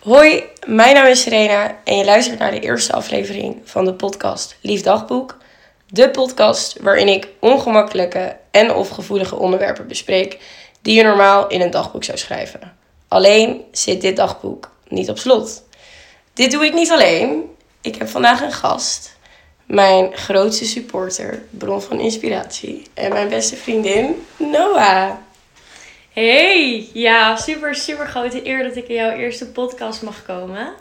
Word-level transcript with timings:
Hoi, 0.00 0.44
mijn 0.66 0.94
naam 0.94 1.06
is 1.06 1.22
Serena 1.22 1.78
en 1.84 1.96
je 1.96 2.04
luistert 2.04 2.38
naar 2.38 2.50
de 2.50 2.60
eerste 2.60 2.92
aflevering 2.92 3.56
van 3.64 3.84
de 3.84 3.94
podcast 3.94 4.56
Lief 4.60 4.82
Dagboek. 4.82 5.36
De 5.88 6.10
podcast 6.10 6.76
waarin 6.80 7.08
ik 7.08 7.28
ongemakkelijke 7.38 8.36
en 8.50 8.74
of 8.74 8.88
gevoelige 8.88 9.36
onderwerpen 9.36 9.86
bespreek 9.86 10.38
die 10.82 10.96
je 10.96 11.02
normaal 11.02 11.48
in 11.48 11.60
een 11.60 11.70
dagboek 11.70 12.04
zou 12.04 12.18
schrijven. 12.18 12.76
Alleen 13.08 13.64
zit 13.72 14.00
dit 14.00 14.16
dagboek 14.16 14.70
niet 14.88 15.10
op 15.10 15.18
slot. 15.18 15.62
Dit 16.32 16.50
doe 16.50 16.64
ik 16.64 16.74
niet 16.74 16.90
alleen. 16.90 17.42
Ik 17.80 17.96
heb 17.96 18.08
vandaag 18.08 18.42
een 18.42 18.52
gast, 18.52 19.16
mijn 19.66 20.16
grootste 20.16 20.64
supporter, 20.64 21.42
bron 21.50 21.82
van 21.82 22.00
inspiratie 22.00 22.86
en 22.94 23.12
mijn 23.12 23.28
beste 23.28 23.56
vriendin 23.56 24.26
Noah. 24.36 25.10
Hey, 26.12 26.88
ja, 26.92 27.36
super, 27.36 27.74
super 27.74 28.06
grote 28.06 28.46
eer 28.46 28.62
dat 28.62 28.76
ik 28.76 28.88
in 28.88 28.94
jouw 28.94 29.10
eerste 29.10 29.46
podcast 29.46 30.02
mag 30.02 30.22
komen. 30.26 30.72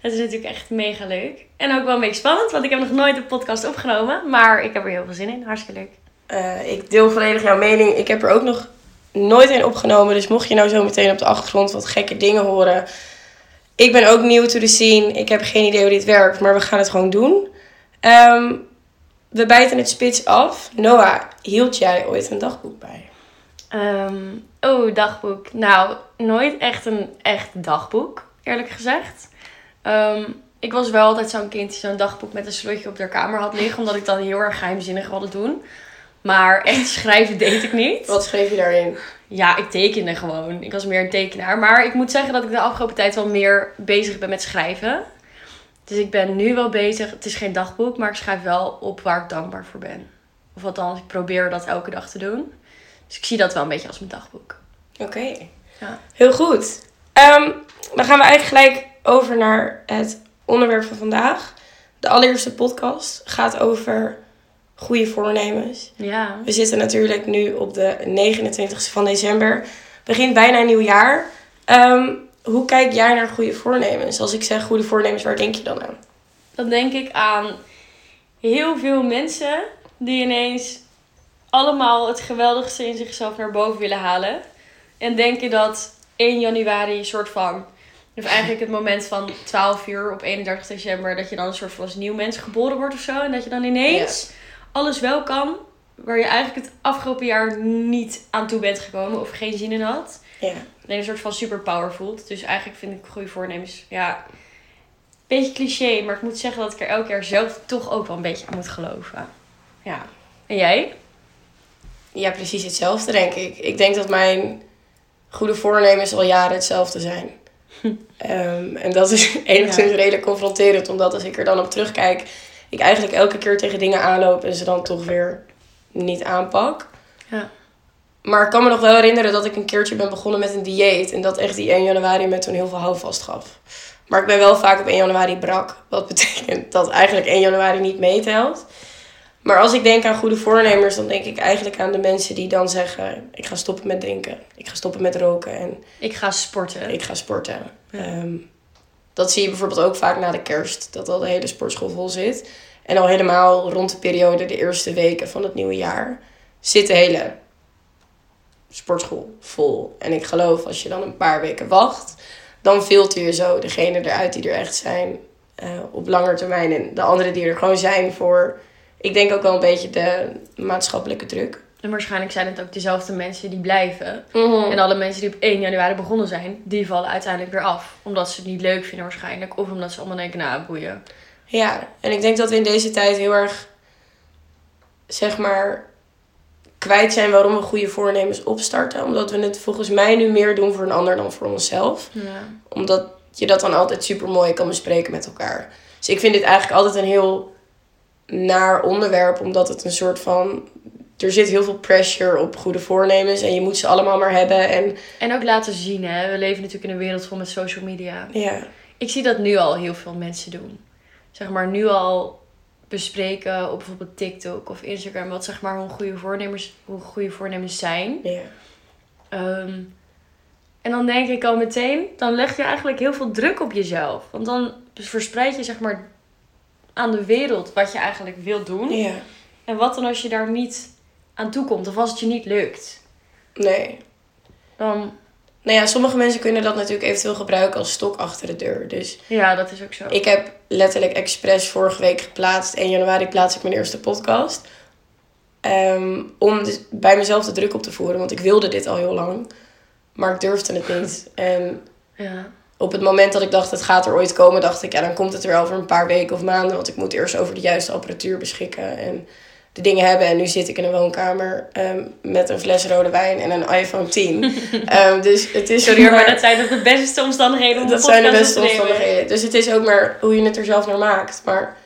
Dat 0.00 0.12
is 0.12 0.18
natuurlijk 0.18 0.54
echt 0.54 0.70
mega 0.70 1.06
leuk. 1.06 1.44
En 1.56 1.76
ook 1.78 1.84
wel 1.84 1.94
een 1.94 2.00
beetje 2.00 2.16
spannend, 2.16 2.50
want 2.50 2.64
ik 2.64 2.70
heb 2.70 2.78
nog 2.78 2.90
nooit 2.90 3.16
een 3.16 3.26
podcast 3.26 3.66
opgenomen. 3.66 4.30
Maar 4.30 4.64
ik 4.64 4.72
heb 4.72 4.84
er 4.84 4.90
heel 4.90 5.04
veel 5.04 5.14
zin 5.14 5.28
in. 5.28 5.42
Hartstikke 5.42 5.80
leuk. 5.80 5.90
Uh, 6.40 6.72
ik 6.72 6.90
deel 6.90 7.10
volledig 7.10 7.42
jouw 7.42 7.56
mening. 7.56 7.94
Ik 7.94 8.08
heb 8.08 8.22
er 8.22 8.30
ook 8.30 8.42
nog 8.42 8.68
nooit 9.12 9.50
een 9.50 9.64
opgenomen. 9.64 10.14
Dus 10.14 10.28
mocht 10.28 10.48
je 10.48 10.54
nou 10.54 10.68
zo 10.68 10.84
meteen 10.84 11.10
op 11.10 11.18
de 11.18 11.24
achtergrond 11.24 11.72
wat 11.72 11.86
gekke 11.86 12.16
dingen 12.16 12.44
horen. 12.44 12.84
Ik 13.74 13.92
ben 13.92 14.08
ook 14.10 14.20
nieuw 14.20 14.46
to 14.46 14.58
the 14.58 14.66
scene. 14.66 15.12
Ik 15.12 15.28
heb 15.28 15.42
geen 15.42 15.64
idee 15.64 15.80
hoe 15.80 15.90
dit 15.90 16.04
werkt, 16.04 16.40
maar 16.40 16.54
we 16.54 16.60
gaan 16.60 16.78
het 16.78 16.90
gewoon 16.90 17.10
doen. 17.10 17.48
Um, 18.00 18.66
we 19.28 19.46
bijten 19.46 19.78
het 19.78 19.88
spits 19.88 20.24
af. 20.24 20.70
Noah, 20.76 21.20
hield 21.42 21.78
jij 21.78 22.06
ooit 22.06 22.30
een 22.30 22.38
dagboek 22.38 22.78
bij? 22.78 23.08
Um, 23.74 24.46
oh, 24.66 24.94
dagboek. 24.94 25.52
Nou, 25.52 25.96
nooit 26.16 26.58
echt 26.58 26.86
een 26.86 27.14
echt 27.22 27.48
dagboek, 27.54 28.26
eerlijk 28.42 28.68
gezegd. 28.68 29.28
Um, 29.82 30.42
ik 30.58 30.72
was 30.72 30.90
wel 30.90 31.06
altijd 31.06 31.30
zo'n 31.30 31.48
kind 31.48 31.70
die 31.70 31.78
zo'n 31.78 31.96
dagboek 31.96 32.32
met 32.32 32.46
een 32.46 32.52
slotje 32.52 32.88
op 32.88 32.96
de 32.96 33.08
kamer 33.08 33.40
had 33.40 33.54
liggen, 33.54 33.78
omdat 33.78 33.94
ik 33.94 34.04
dan 34.04 34.18
heel 34.18 34.38
erg 34.38 34.58
geheimzinnig 34.58 35.08
wilde 35.08 35.28
doen. 35.28 35.62
Maar 36.20 36.62
echt 36.62 36.86
schrijven 36.86 37.38
deed 37.38 37.62
ik 37.62 37.72
niet. 37.72 38.06
Wat 38.06 38.24
schreef 38.24 38.50
je 38.50 38.56
daarin? 38.56 38.96
Ja, 39.28 39.56
ik 39.56 39.70
tekende 39.70 40.14
gewoon. 40.14 40.62
Ik 40.62 40.72
was 40.72 40.86
meer 40.86 41.00
een 41.00 41.10
tekenaar. 41.10 41.58
Maar 41.58 41.84
ik 41.84 41.94
moet 41.94 42.10
zeggen 42.10 42.32
dat 42.32 42.44
ik 42.44 42.50
de 42.50 42.60
afgelopen 42.60 42.94
tijd 42.94 43.14
wel 43.14 43.28
meer 43.28 43.72
bezig 43.76 44.18
ben 44.18 44.28
met 44.28 44.42
schrijven. 44.42 45.02
Dus 45.84 45.98
ik 45.98 46.10
ben 46.10 46.36
nu 46.36 46.54
wel 46.54 46.68
bezig. 46.68 47.10
Het 47.10 47.24
is 47.24 47.34
geen 47.34 47.52
dagboek, 47.52 47.98
maar 47.98 48.08
ik 48.08 48.14
schrijf 48.14 48.42
wel 48.42 48.78
op 48.80 49.00
waar 49.00 49.22
ik 49.22 49.28
dankbaar 49.28 49.64
voor 49.64 49.80
ben. 49.80 50.10
Of 50.54 50.64
althans, 50.64 50.98
ik 50.98 51.06
probeer 51.06 51.50
dat 51.50 51.66
elke 51.66 51.90
dag 51.90 52.10
te 52.10 52.18
doen. 52.18 52.52
Dus 53.06 53.16
ik 53.16 53.24
zie 53.24 53.36
dat 53.36 53.54
wel 53.54 53.62
een 53.62 53.68
beetje 53.68 53.88
als 53.88 53.98
mijn 53.98 54.10
dagboek. 54.10 54.56
Oké. 54.98 55.36
Ja. 55.80 56.00
Heel 56.14 56.32
goed. 56.32 56.82
Um, 57.38 57.54
dan 57.94 58.04
gaan 58.04 58.18
we 58.18 58.24
eigenlijk 58.24 58.42
gelijk 58.42 58.86
over 59.02 59.36
naar 59.36 59.82
het 59.86 60.20
onderwerp 60.44 60.84
van 60.84 60.96
vandaag. 60.96 61.54
De 62.00 62.08
allereerste 62.08 62.54
podcast 62.54 63.22
gaat 63.24 63.58
over 63.58 64.18
goede 64.74 65.06
voornemens. 65.06 65.92
Ja. 65.96 66.38
We 66.44 66.52
zitten 66.52 66.78
natuurlijk 66.78 67.26
nu 67.26 67.52
op 67.52 67.74
de 67.74 67.96
29e 67.98 68.90
van 68.90 69.04
december. 69.04 69.66
Begint 70.04 70.34
bijna 70.34 70.60
een 70.60 70.66
nieuw 70.66 70.80
jaar. 70.80 71.30
Um, 71.70 72.28
hoe 72.42 72.64
kijk 72.64 72.92
jij 72.92 73.14
naar 73.14 73.28
goede 73.28 73.52
voornemens? 73.52 74.20
Als 74.20 74.32
ik 74.32 74.42
zeg 74.42 74.64
goede 74.64 74.82
voornemens, 74.82 75.22
waar 75.22 75.36
denk 75.36 75.54
je 75.54 75.62
dan 75.62 75.82
aan? 75.82 75.96
Dan 76.54 76.68
denk 76.68 76.92
ik 76.92 77.12
aan 77.12 77.56
heel 78.40 78.78
veel 78.78 79.02
mensen 79.02 79.62
die 79.96 80.22
ineens 80.22 80.78
allemaal 81.56 82.08
het 82.08 82.20
geweldigste 82.20 82.86
in 82.86 82.96
zichzelf 82.96 83.36
naar 83.36 83.50
boven 83.50 83.80
willen 83.80 83.98
halen. 83.98 84.40
En 84.98 85.16
denken 85.16 85.50
dat 85.50 85.94
1 86.16 86.40
januari 86.40 86.98
een 86.98 87.04
soort 87.04 87.28
van. 87.28 87.64
Of 88.16 88.24
eigenlijk 88.24 88.60
het 88.60 88.68
moment 88.68 89.04
van 89.04 89.30
12 89.44 89.86
uur 89.86 90.12
op 90.12 90.22
31 90.22 90.66
december. 90.66 91.16
Dat 91.16 91.30
je 91.30 91.36
dan 91.36 91.46
een 91.46 91.54
soort 91.54 91.72
van 91.72 91.84
als 91.84 91.94
nieuw 91.94 92.14
mens 92.14 92.36
geboren 92.36 92.76
wordt 92.76 92.94
of 92.94 93.00
zo. 93.00 93.20
En 93.20 93.32
dat 93.32 93.44
je 93.44 93.50
dan 93.50 93.64
ineens 93.64 94.30
alles 94.72 95.00
wel 95.00 95.22
kan. 95.22 95.56
Waar 95.94 96.18
je 96.18 96.24
eigenlijk 96.24 96.66
het 96.66 96.74
afgelopen 96.80 97.26
jaar 97.26 97.58
niet 97.64 98.26
aan 98.30 98.46
toe 98.46 98.60
bent 98.60 98.78
gekomen. 98.78 99.20
Of 99.20 99.30
geen 99.30 99.58
zin 99.58 99.72
in 99.72 99.82
had. 99.82 100.22
Ja. 100.40 100.52
Alleen 100.84 100.98
een 100.98 101.04
soort 101.04 101.20
van 101.20 101.32
superpower 101.32 101.92
voelt. 101.92 102.28
Dus 102.28 102.42
eigenlijk 102.42 102.78
vind 102.78 102.92
ik 102.92 103.10
goede 103.10 103.28
voornemens. 103.28 103.84
Ja, 103.88 104.26
beetje 105.26 105.52
cliché. 105.52 106.02
Maar 106.02 106.14
ik 106.14 106.22
moet 106.22 106.38
zeggen 106.38 106.62
dat 106.62 106.72
ik 106.72 106.80
er 106.80 106.88
elk 106.88 107.08
jaar 107.08 107.24
zelf 107.24 107.60
toch 107.66 107.90
ook 107.90 108.06
wel 108.06 108.16
een 108.16 108.22
beetje 108.22 108.46
aan 108.46 108.56
moet 108.56 108.68
geloven. 108.68 109.28
Ja. 109.82 110.06
En 110.46 110.56
jij? 110.56 110.94
Ja, 112.16 112.30
precies 112.30 112.62
hetzelfde, 112.62 113.12
denk 113.12 113.34
ik. 113.34 113.58
Ik 113.58 113.78
denk 113.78 113.94
dat 113.94 114.08
mijn 114.08 114.62
goede 115.28 115.54
voornemens 115.54 116.14
al 116.14 116.22
jaren 116.22 116.54
hetzelfde 116.54 117.00
zijn. 117.00 117.30
um, 117.82 118.76
en 118.86 118.92
dat 118.92 119.10
is 119.10 119.36
enigszins 119.44 119.90
ja. 119.90 119.96
redelijk 119.96 120.22
confronterend, 120.22 120.88
omdat 120.88 121.14
als 121.14 121.24
ik 121.24 121.38
er 121.38 121.44
dan 121.44 121.58
op 121.58 121.70
terugkijk, 121.70 122.22
ik 122.68 122.80
eigenlijk 122.80 123.14
elke 123.14 123.38
keer 123.38 123.58
tegen 123.58 123.78
dingen 123.78 124.00
aanloop 124.00 124.44
en 124.44 124.54
ze 124.54 124.64
dan 124.64 124.84
toch 124.84 125.04
weer 125.04 125.44
niet 125.90 126.24
aanpak. 126.24 126.88
Ja. 127.30 127.50
Maar 128.22 128.44
ik 128.44 128.50
kan 128.50 128.62
me 128.62 128.68
nog 128.68 128.80
wel 128.80 128.94
herinneren 128.94 129.32
dat 129.32 129.44
ik 129.44 129.56
een 129.56 129.64
keertje 129.64 129.94
ben 129.94 130.10
begonnen 130.10 130.40
met 130.40 130.54
een 130.54 130.62
dieet. 130.62 131.12
En 131.12 131.20
dat 131.20 131.38
echt 131.38 131.56
die 131.56 131.72
1 131.72 131.84
januari 131.84 132.26
me 132.26 132.38
toen 132.38 132.54
heel 132.54 132.68
veel 132.68 132.78
houvast 132.78 133.22
gaf. 133.22 133.58
Maar 134.06 134.20
ik 134.20 134.26
ben 134.26 134.38
wel 134.38 134.56
vaak 134.56 134.80
op 134.80 134.86
1 134.86 134.96
januari 134.96 135.36
brak. 135.36 135.76
Wat 135.88 136.06
betekent 136.12 136.72
dat 136.72 136.88
eigenlijk 136.88 137.26
1 137.26 137.40
januari 137.40 137.80
niet 137.80 137.98
meetelt. 137.98 138.66
Maar 139.46 139.60
als 139.60 139.72
ik 139.72 139.82
denk 139.82 140.04
aan 140.04 140.16
goede 140.16 140.36
voornemers, 140.36 140.96
dan 140.96 141.08
denk 141.08 141.24
ik 141.24 141.38
eigenlijk 141.38 141.80
aan 141.80 141.92
de 141.92 141.98
mensen 141.98 142.34
die 142.34 142.48
dan 142.48 142.68
zeggen: 142.68 143.28
Ik 143.34 143.46
ga 143.46 143.54
stoppen 143.54 143.86
met 143.86 144.00
drinken. 144.00 144.38
Ik 144.56 144.68
ga 144.68 144.74
stoppen 144.74 145.02
met 145.02 145.16
roken. 145.16 145.52
En 145.52 145.84
ik 145.98 146.14
ga 146.14 146.30
sporten. 146.30 146.90
Ik 146.90 147.02
ga 147.02 147.14
sporten. 147.14 147.70
Um, 147.92 148.50
dat 149.12 149.32
zie 149.32 149.42
je 149.42 149.48
bijvoorbeeld 149.48 149.80
ook 149.80 149.96
vaak 149.96 150.18
na 150.18 150.30
de 150.30 150.42
kerst, 150.42 150.92
dat 150.92 151.08
al 151.08 151.18
de 151.18 151.28
hele 151.28 151.46
sportschool 151.46 151.88
vol 151.88 152.08
zit. 152.08 152.50
En 152.82 152.96
al 152.96 153.06
helemaal 153.06 153.72
rond 153.72 153.90
de 153.90 153.96
periode, 153.96 154.46
de 154.46 154.56
eerste 154.56 154.92
weken 154.92 155.28
van 155.28 155.42
het 155.42 155.54
nieuwe 155.54 155.76
jaar, 155.76 156.20
zit 156.60 156.86
de 156.86 156.94
hele 156.94 157.34
sportschool 158.70 159.36
vol. 159.40 159.96
En 159.98 160.12
ik 160.12 160.24
geloof, 160.24 160.64
als 160.64 160.82
je 160.82 160.88
dan 160.88 161.02
een 161.02 161.16
paar 161.16 161.40
weken 161.40 161.68
wacht, 161.68 162.14
dan 162.62 162.82
filter 162.82 163.22
je 163.22 163.32
zo 163.32 163.58
degene 163.58 164.00
eruit 164.00 164.32
die 164.32 164.50
er 164.50 164.58
echt 164.58 164.74
zijn 164.74 165.18
uh, 165.62 165.68
op 165.90 166.08
langer 166.08 166.36
termijn. 166.36 166.72
En 166.72 166.94
de 166.94 167.02
anderen 167.02 167.32
die 167.32 167.44
er 167.44 167.56
gewoon 167.56 167.78
zijn 167.78 168.12
voor 168.12 168.60
ik 169.00 169.14
denk 169.14 169.32
ook 169.32 169.42
wel 169.42 169.54
een 169.54 169.60
beetje 169.60 169.90
de 169.90 170.30
maatschappelijke 170.56 171.26
druk. 171.26 171.64
En 171.80 171.90
waarschijnlijk 171.90 172.32
zijn 172.32 172.46
het 172.46 172.60
ook 172.60 172.72
dezelfde 172.72 173.12
mensen 173.12 173.50
die 173.50 173.58
blijven. 173.58 174.24
Mhm. 174.32 174.70
En 174.70 174.78
alle 174.78 174.94
mensen 174.94 175.20
die 175.20 175.34
op 175.34 175.36
1 175.40 175.60
januari 175.60 175.94
begonnen 175.94 176.28
zijn, 176.28 176.60
die 176.64 176.86
vallen 176.86 177.08
uiteindelijk 177.08 177.52
weer 177.52 177.62
af. 177.62 177.94
Omdat 178.02 178.30
ze 178.30 178.40
het 178.40 178.50
niet 178.50 178.60
leuk 178.60 178.84
vinden 178.84 179.02
waarschijnlijk. 179.02 179.58
Of 179.58 179.70
omdat 179.70 179.92
ze 179.92 179.98
allemaal 179.98 180.16
denken, 180.16 180.38
nou 180.38 180.62
boeien. 180.62 181.02
Ja, 181.44 181.88
en 182.00 182.12
ik 182.12 182.20
denk 182.20 182.36
dat 182.36 182.50
we 182.50 182.56
in 182.56 182.62
deze 182.62 182.90
tijd 182.90 183.16
heel 183.16 183.34
erg, 183.34 183.68
zeg 185.06 185.38
maar, 185.38 185.84
kwijt 186.78 187.12
zijn 187.12 187.30
waarom 187.30 187.54
we 187.54 187.62
goede 187.62 187.88
voornemens 187.88 188.42
opstarten. 188.42 189.04
Omdat 189.04 189.30
we 189.30 189.38
het 189.38 189.58
volgens 189.58 189.90
mij 189.90 190.16
nu 190.16 190.30
meer 190.30 190.54
doen 190.54 190.72
voor 190.72 190.84
een 190.84 190.92
ander 190.92 191.16
dan 191.16 191.32
voor 191.32 191.46
onszelf. 191.46 192.08
Ja. 192.12 192.22
Omdat 192.68 193.06
je 193.34 193.46
dat 193.46 193.60
dan 193.60 193.74
altijd 193.74 194.04
super 194.04 194.28
mooi 194.28 194.52
kan 194.52 194.68
bespreken 194.68 195.12
met 195.12 195.26
elkaar. 195.26 195.72
Dus 195.98 196.08
ik 196.08 196.20
vind 196.20 196.32
dit 196.32 196.42
eigenlijk 196.42 196.80
altijd 196.80 196.94
een 196.94 197.10
heel 197.10 197.55
naar 198.26 198.82
onderwerp, 198.82 199.40
omdat 199.40 199.68
het 199.68 199.84
een 199.84 199.92
soort 199.92 200.18
van. 200.18 200.68
Er 201.18 201.32
zit 201.32 201.48
heel 201.48 201.64
veel 201.64 201.78
pressure 201.78 202.40
op 202.40 202.56
goede 202.56 202.78
voornemens 202.78 203.42
en 203.42 203.54
je 203.54 203.60
moet 203.60 203.76
ze 203.76 203.86
allemaal 203.86 204.18
maar 204.18 204.32
hebben. 204.32 204.68
En, 204.68 204.96
en 205.18 205.32
ook 205.32 205.42
laten 205.42 205.72
zien, 205.72 206.04
hè? 206.04 206.30
We 206.30 206.38
leven 206.38 206.62
natuurlijk 206.62 206.84
in 206.84 206.90
een 206.90 207.04
wereld 207.04 207.26
vol 207.26 207.38
met 207.38 207.48
social 207.48 207.84
media. 207.84 208.28
Ja. 208.32 208.66
Ik 208.98 209.10
zie 209.10 209.22
dat 209.22 209.38
nu 209.38 209.56
al 209.56 209.76
heel 209.76 209.94
veel 209.94 210.14
mensen 210.14 210.50
doen. 210.50 210.78
Zeg 211.30 211.50
maar, 211.50 211.66
nu 211.66 211.86
al 211.86 212.40
bespreken 212.88 213.72
op 213.72 213.78
bijvoorbeeld 213.78 214.16
TikTok 214.16 214.68
of 214.70 214.82
Instagram 214.82 215.28
wat 215.28 215.44
zeg 215.44 215.60
maar 215.60 215.78
hoe 215.78 215.88
goede 215.88 216.16
voornemens, 216.16 216.74
hoe 216.84 217.00
goede 217.00 217.30
voornemens 217.30 217.78
zijn. 217.78 218.18
Ja. 218.22 218.40
Ehm, 219.28 219.80
en 220.82 220.90
dan 220.90 221.06
denk 221.06 221.28
ik 221.28 221.44
al 221.44 221.56
meteen, 221.56 222.06
dan 222.16 222.34
leg 222.34 222.56
je 222.56 222.62
eigenlijk 222.62 222.98
heel 222.98 223.12
veel 223.12 223.30
druk 223.30 223.60
op 223.60 223.72
jezelf. 223.72 224.24
Want 224.30 224.46
dan 224.46 224.72
verspreid 224.94 225.56
je 225.56 225.64
zeg 225.64 225.80
maar 225.80 226.08
aan 226.96 227.10
de 227.10 227.24
wereld 227.24 227.72
wat 227.72 227.92
je 227.92 227.98
eigenlijk 227.98 228.36
wilt 228.42 228.66
doen. 228.66 228.92
Ja. 228.92 229.14
En 229.64 229.76
wat 229.76 229.94
dan 229.94 230.04
als 230.04 230.22
je 230.22 230.28
daar 230.28 230.50
niet 230.50 230.90
aan 231.34 231.50
toe 231.50 231.64
komt 231.64 231.88
of 231.88 231.96
als 231.96 232.10
het 232.10 232.20
je 232.20 232.26
niet 232.26 232.44
lukt? 232.44 233.02
Nee. 233.54 233.98
Dan. 234.76 235.16
Nou 235.62 235.78
ja, 235.78 235.86
sommige 235.86 236.16
mensen 236.16 236.40
kunnen 236.40 236.62
dat 236.62 236.74
natuurlijk 236.74 237.04
eventueel 237.04 237.34
gebruiken 237.34 237.78
als 237.78 237.92
stok 237.92 238.16
achter 238.16 238.46
de 238.46 238.56
deur. 238.56 238.88
Dus 238.88 239.18
ja, 239.26 239.54
dat 239.54 239.72
is 239.72 239.82
ook 239.82 239.92
zo. 239.94 240.04
Ik 240.08 240.24
heb 240.24 240.52
letterlijk 240.66 241.12
expres 241.12 241.68
vorige 241.68 242.00
week 242.00 242.20
geplaatst. 242.20 242.74
1 242.74 242.90
januari 242.90 243.28
plaats 243.28 243.56
ik 243.56 243.62
mijn 243.62 243.74
eerste 243.74 244.00
podcast. 244.00 244.68
Ehm, 245.60 246.22
om 246.38 246.64
dus 246.64 246.80
bij 246.90 247.16
mezelf 247.16 247.44
de 247.44 247.52
druk 247.52 247.74
op 247.74 247.82
te 247.82 247.92
voeren. 247.92 248.18
Want 248.18 248.30
ik 248.30 248.40
wilde 248.40 248.68
dit 248.68 248.86
al 248.86 248.96
heel 248.96 249.14
lang. 249.14 249.50
Maar 250.12 250.34
ik 250.34 250.40
durfde 250.40 250.72
het 250.72 250.88
niet. 251.00 251.30
En 251.34 251.82
ja 252.14 252.52
op 252.78 252.92
het 252.92 253.00
moment 253.00 253.32
dat 253.32 253.42
ik 253.42 253.50
dacht, 253.50 253.70
het 253.70 253.82
gaat 253.82 254.06
er 254.06 254.14
ooit 254.14 254.32
komen, 254.32 254.60
dacht 254.60 254.82
ik, 254.82 254.92
ja, 254.92 255.00
dan 255.00 255.14
komt 255.14 255.32
het 255.32 255.44
er 255.44 255.50
wel 255.50 255.62
over 255.62 255.74
een 255.74 255.86
paar 255.86 256.06
weken 256.06 256.36
of 256.36 256.42
maanden. 256.42 256.76
Want 256.76 256.88
ik 256.88 256.96
moet 256.96 257.12
eerst 257.12 257.36
over 257.36 257.54
de 257.54 257.60
juiste 257.60 257.92
apparatuur 257.92 258.38
beschikken. 258.38 258.98
En 258.98 259.26
de 259.72 259.82
dingen 259.82 260.06
hebben. 260.06 260.26
En 260.26 260.36
nu 260.36 260.46
zit 260.46 260.68
ik 260.68 260.78
in 260.78 260.84
een 260.84 260.92
woonkamer 260.92 261.68
ehm, 261.72 262.02
met 262.22 262.48
een 262.48 262.60
fles 262.60 262.86
rode 262.86 263.10
wijn 263.10 263.40
en 263.40 263.50
een 263.50 263.68
iPhone 263.68 264.08
10. 264.08 264.44
Ehm, 264.86 265.20
dus 265.20 265.52
het 265.52 265.70
is 265.70 265.84
Sorry 265.84 266.02
maar- 266.02 266.10
maar 266.10 266.26
dat 266.26 266.40
zijn 266.40 266.68
de 266.68 266.80
beste 266.82 267.22
omstandigheden 267.22 267.82
om 267.82 267.88
dat 267.88 268.04
zijn 268.04 268.22
de 268.22 268.30
beste 268.30 268.60
omstandigheden. 268.60 269.26
Dus 269.28 269.42
het 269.42 269.54
is 269.54 269.72
ook 269.72 269.84
maar 269.84 270.16
hoe 270.20 270.36
je 270.36 270.42
het 270.42 270.56
er 270.56 270.64
zelf 270.64 270.86
naar 270.86 270.98
maakt. 270.98 271.42
Maar 271.44 271.76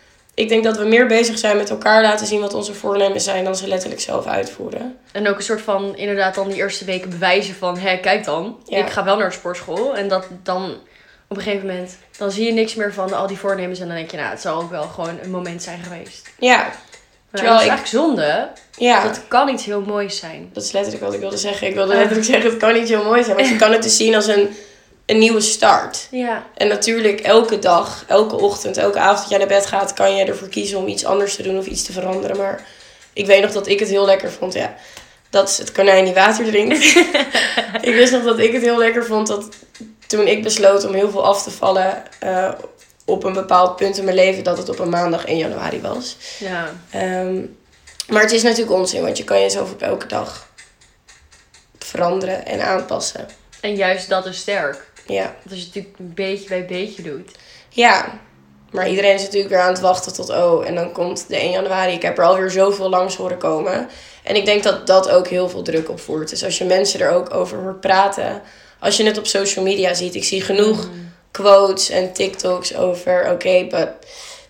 ik 0.41 0.49
denk 0.49 0.65
dat 0.65 0.77
we 0.77 0.85
meer 0.85 1.07
bezig 1.07 1.39
zijn 1.39 1.57
met 1.57 1.71
elkaar 1.71 2.03
laten 2.03 2.27
zien 2.27 2.41
wat 2.41 2.55
onze 2.55 2.75
voornemens 2.75 3.25
zijn 3.25 3.45
dan 3.45 3.57
ze 3.57 3.67
letterlijk 3.69 4.01
zelf 4.01 4.27
uitvoeren. 4.27 4.97
En 5.13 5.29
ook 5.29 5.37
een 5.37 5.43
soort 5.43 5.61
van, 5.61 5.97
inderdaad, 5.97 6.35
dan 6.35 6.49
die 6.49 6.57
eerste 6.57 6.85
weken 6.85 7.11
bewijzen 7.11 7.55
van, 7.55 7.79
hé, 7.79 7.97
kijk 7.97 8.25
dan, 8.25 8.61
Ja. 8.65 8.79
ik 8.79 8.91
ga 8.91 9.05
wel 9.05 9.17
naar 9.17 9.29
de 9.29 9.35
sportschool. 9.35 9.97
En 9.97 10.09
dat 10.09 10.27
dan 10.43 10.75
op 11.29 11.37
een 11.37 11.43
gegeven 11.43 11.67
moment, 11.67 11.97
dan 12.19 12.31
zie 12.31 12.45
je 12.47 12.53
niks 12.53 12.75
meer 12.75 12.95
van 12.95 13.13
al 13.13 13.27
die 13.27 13.39
voornemens. 13.39 13.81
En 13.81 13.87
dan 13.87 13.97
denk 13.97 14.11
je, 14.11 14.17
nou, 14.17 14.31
het 14.31 14.41
zal 14.41 14.61
ook 14.63 14.71
wel 14.71 14.83
gewoon 14.83 15.19
een 15.23 15.31
moment 15.31 15.63
zijn 15.63 15.79
geweest. 15.83 16.31
Ja, 16.39 16.57
Maar 16.57 17.41
Terwijl 17.41 17.53
dat 17.53 17.61
is 17.61 17.67
ik- 17.67 17.73
eigenlijk 17.73 18.05
zonde. 18.05 18.49
ja. 18.77 19.03
Dat 19.05 19.21
kan 19.29 19.49
iets 19.49 19.65
heel 19.65 19.81
moois 19.81 20.19
zijn. 20.19 20.51
Dat 20.53 20.63
is 20.63 20.73
letterlijk 20.73 21.05
wat 21.05 21.15
ik 21.15 21.21
wilde 21.21 21.37
zeggen. 21.37 21.67
Ik 21.67 21.75
wilde 21.75 21.95
letterlijk 21.95 22.27
zeggen, 22.27 22.51
het 22.51 22.59
kan 22.59 22.73
niet 22.75 22.89
heel 22.89 23.05
mooi 23.05 23.25
zijn. 23.25 23.37
Want 23.37 23.49
je 23.49 23.57
kan 23.65 23.73
het 23.73 23.83
dus 23.83 23.97
zien 23.97 24.15
als 24.15 24.27
een, 24.27 24.49
een 25.11 25.19
nieuwe 25.19 25.41
start. 25.41 26.09
Ja. 26.11 26.47
En 26.55 26.69
natuurlijk, 26.69 27.21
elke 27.21 27.59
dag, 27.59 28.05
elke 28.07 28.37
ochtend, 28.37 28.77
elke 28.77 28.99
avond 28.99 29.19
dat 29.19 29.29
jij 29.29 29.39
naar 29.39 29.47
bed 29.47 29.67
gaat, 29.67 29.93
kan 29.93 30.17
je 30.17 30.25
ervoor 30.25 30.49
kiezen 30.49 30.79
om 30.79 30.87
iets 30.87 31.05
anders 31.05 31.35
te 31.35 31.43
doen 31.43 31.59
of 31.59 31.67
iets 31.67 31.83
te 31.83 31.93
veranderen. 31.93 32.37
Maar 32.37 32.67
ik 33.13 33.27
weet 33.27 33.43
nog 33.43 33.53
dat 33.53 33.67
ik 33.67 33.79
het 33.79 33.89
heel 33.89 34.05
lekker 34.05 34.33
vond. 34.33 34.53
Ja, 34.53 34.75
dat 35.31 35.49
is 35.49 35.59
het 35.59 35.73
konijn 35.73 36.05
die 36.05 36.15
water 36.15 36.45
drinkt. 36.45 36.85
ik 37.89 37.95
wist 37.95 38.13
nog 38.13 38.25
dat 38.25 38.39
ik 38.39 38.53
het 38.53 38.63
heel 38.63 38.79
lekker 38.79 39.05
vond 39.05 39.27
dat 39.27 39.49
toen 40.07 40.27
ik 40.27 40.43
besloot 40.43 40.87
om 40.87 40.95
heel 40.95 41.11
veel 41.11 41.25
af 41.25 41.43
te 41.43 41.51
vallen 41.51 42.03
eh, 42.19 42.53
op 43.05 43.25
een 43.25 43.33
bepaald 43.33 43.77
punt 43.77 43.99
in 43.99 44.05
mijn 44.05 44.17
leven, 44.17 44.45
dat 44.45 44.59
het 44.59 44.69
op 44.69 44.79
een 44.79 44.89
maandag 44.89 45.25
1 45.25 45.37
januari 45.37 45.81
was. 45.81 46.17
Ja. 46.39 46.71
Ehm, 46.91 47.41
maar 48.09 48.23
het 48.23 48.33
is 48.33 48.43
natuurlijk 48.43 48.79
onzin, 48.79 49.03
want 49.03 49.17
je 49.17 49.25
kan 49.25 49.41
jezelf 49.41 49.73
op 49.73 49.83
elke 49.83 50.07
dag 50.07 50.49
veranderen 51.79 52.47
en 52.47 52.61
aanpassen. 52.67 53.29
En 53.61 53.75
juist 53.75 54.09
dat 54.09 54.27
is 54.27 54.39
sterk. 54.39 54.90
Ja. 55.11 55.37
Je 55.49 55.55
het 55.57 55.65
natuurlijk 55.67 56.15
beetje 56.15 56.49
bij 56.49 56.67
beetje 56.67 57.03
doet. 57.03 57.31
Ja, 57.69 58.21
maar 58.71 58.89
iedereen 58.89 59.15
is 59.15 59.23
natuurlijk 59.23 59.51
weer 59.51 59.61
aan 59.61 59.73
het 59.73 59.81
wachten 59.81 60.13
tot, 60.13 60.31
oh, 60.31 60.67
en 60.67 60.75
dan 60.75 60.93
komt 60.93 61.29
de 61.29 61.37
1 61.37 61.51
januari. 61.51 61.93
Ik 61.93 62.03
heb 62.03 62.19
er 62.19 62.25
alweer 62.25 62.51
zoveel 62.51 62.89
langs 62.89 63.17
horen 63.17 63.39
komen. 63.39 63.89
En 64.23 64.37
ik 64.37 64.45
denk 64.45 64.63
dat 64.63 64.87
dat 64.87 65.11
ook 65.11 65.29
heel 65.29 65.49
veel 65.49 65.63
druk 65.63 65.89
opvoert. 65.89 66.31
Dus 66.31 66.45
als 66.45 66.59
je 66.59 66.65
mensen 66.65 67.01
er 67.01 67.11
ook 67.11 67.35
over 67.35 67.59
hoort 67.59 67.81
praten, 67.81 68.43
als 68.79 68.97
je 68.97 69.05
het 69.05 69.19
op 69.19 69.27
social 69.27 69.65
media 69.65 69.95
ziet, 69.95 70.15
ik 70.15 70.25
zie 70.25 70.41
genoeg 70.41 70.89
quotes 71.31 71.91
en 71.91 72.13
TikToks 72.13 72.77
over, 72.77 73.31
oké, 73.33 73.67
but 73.71 73.89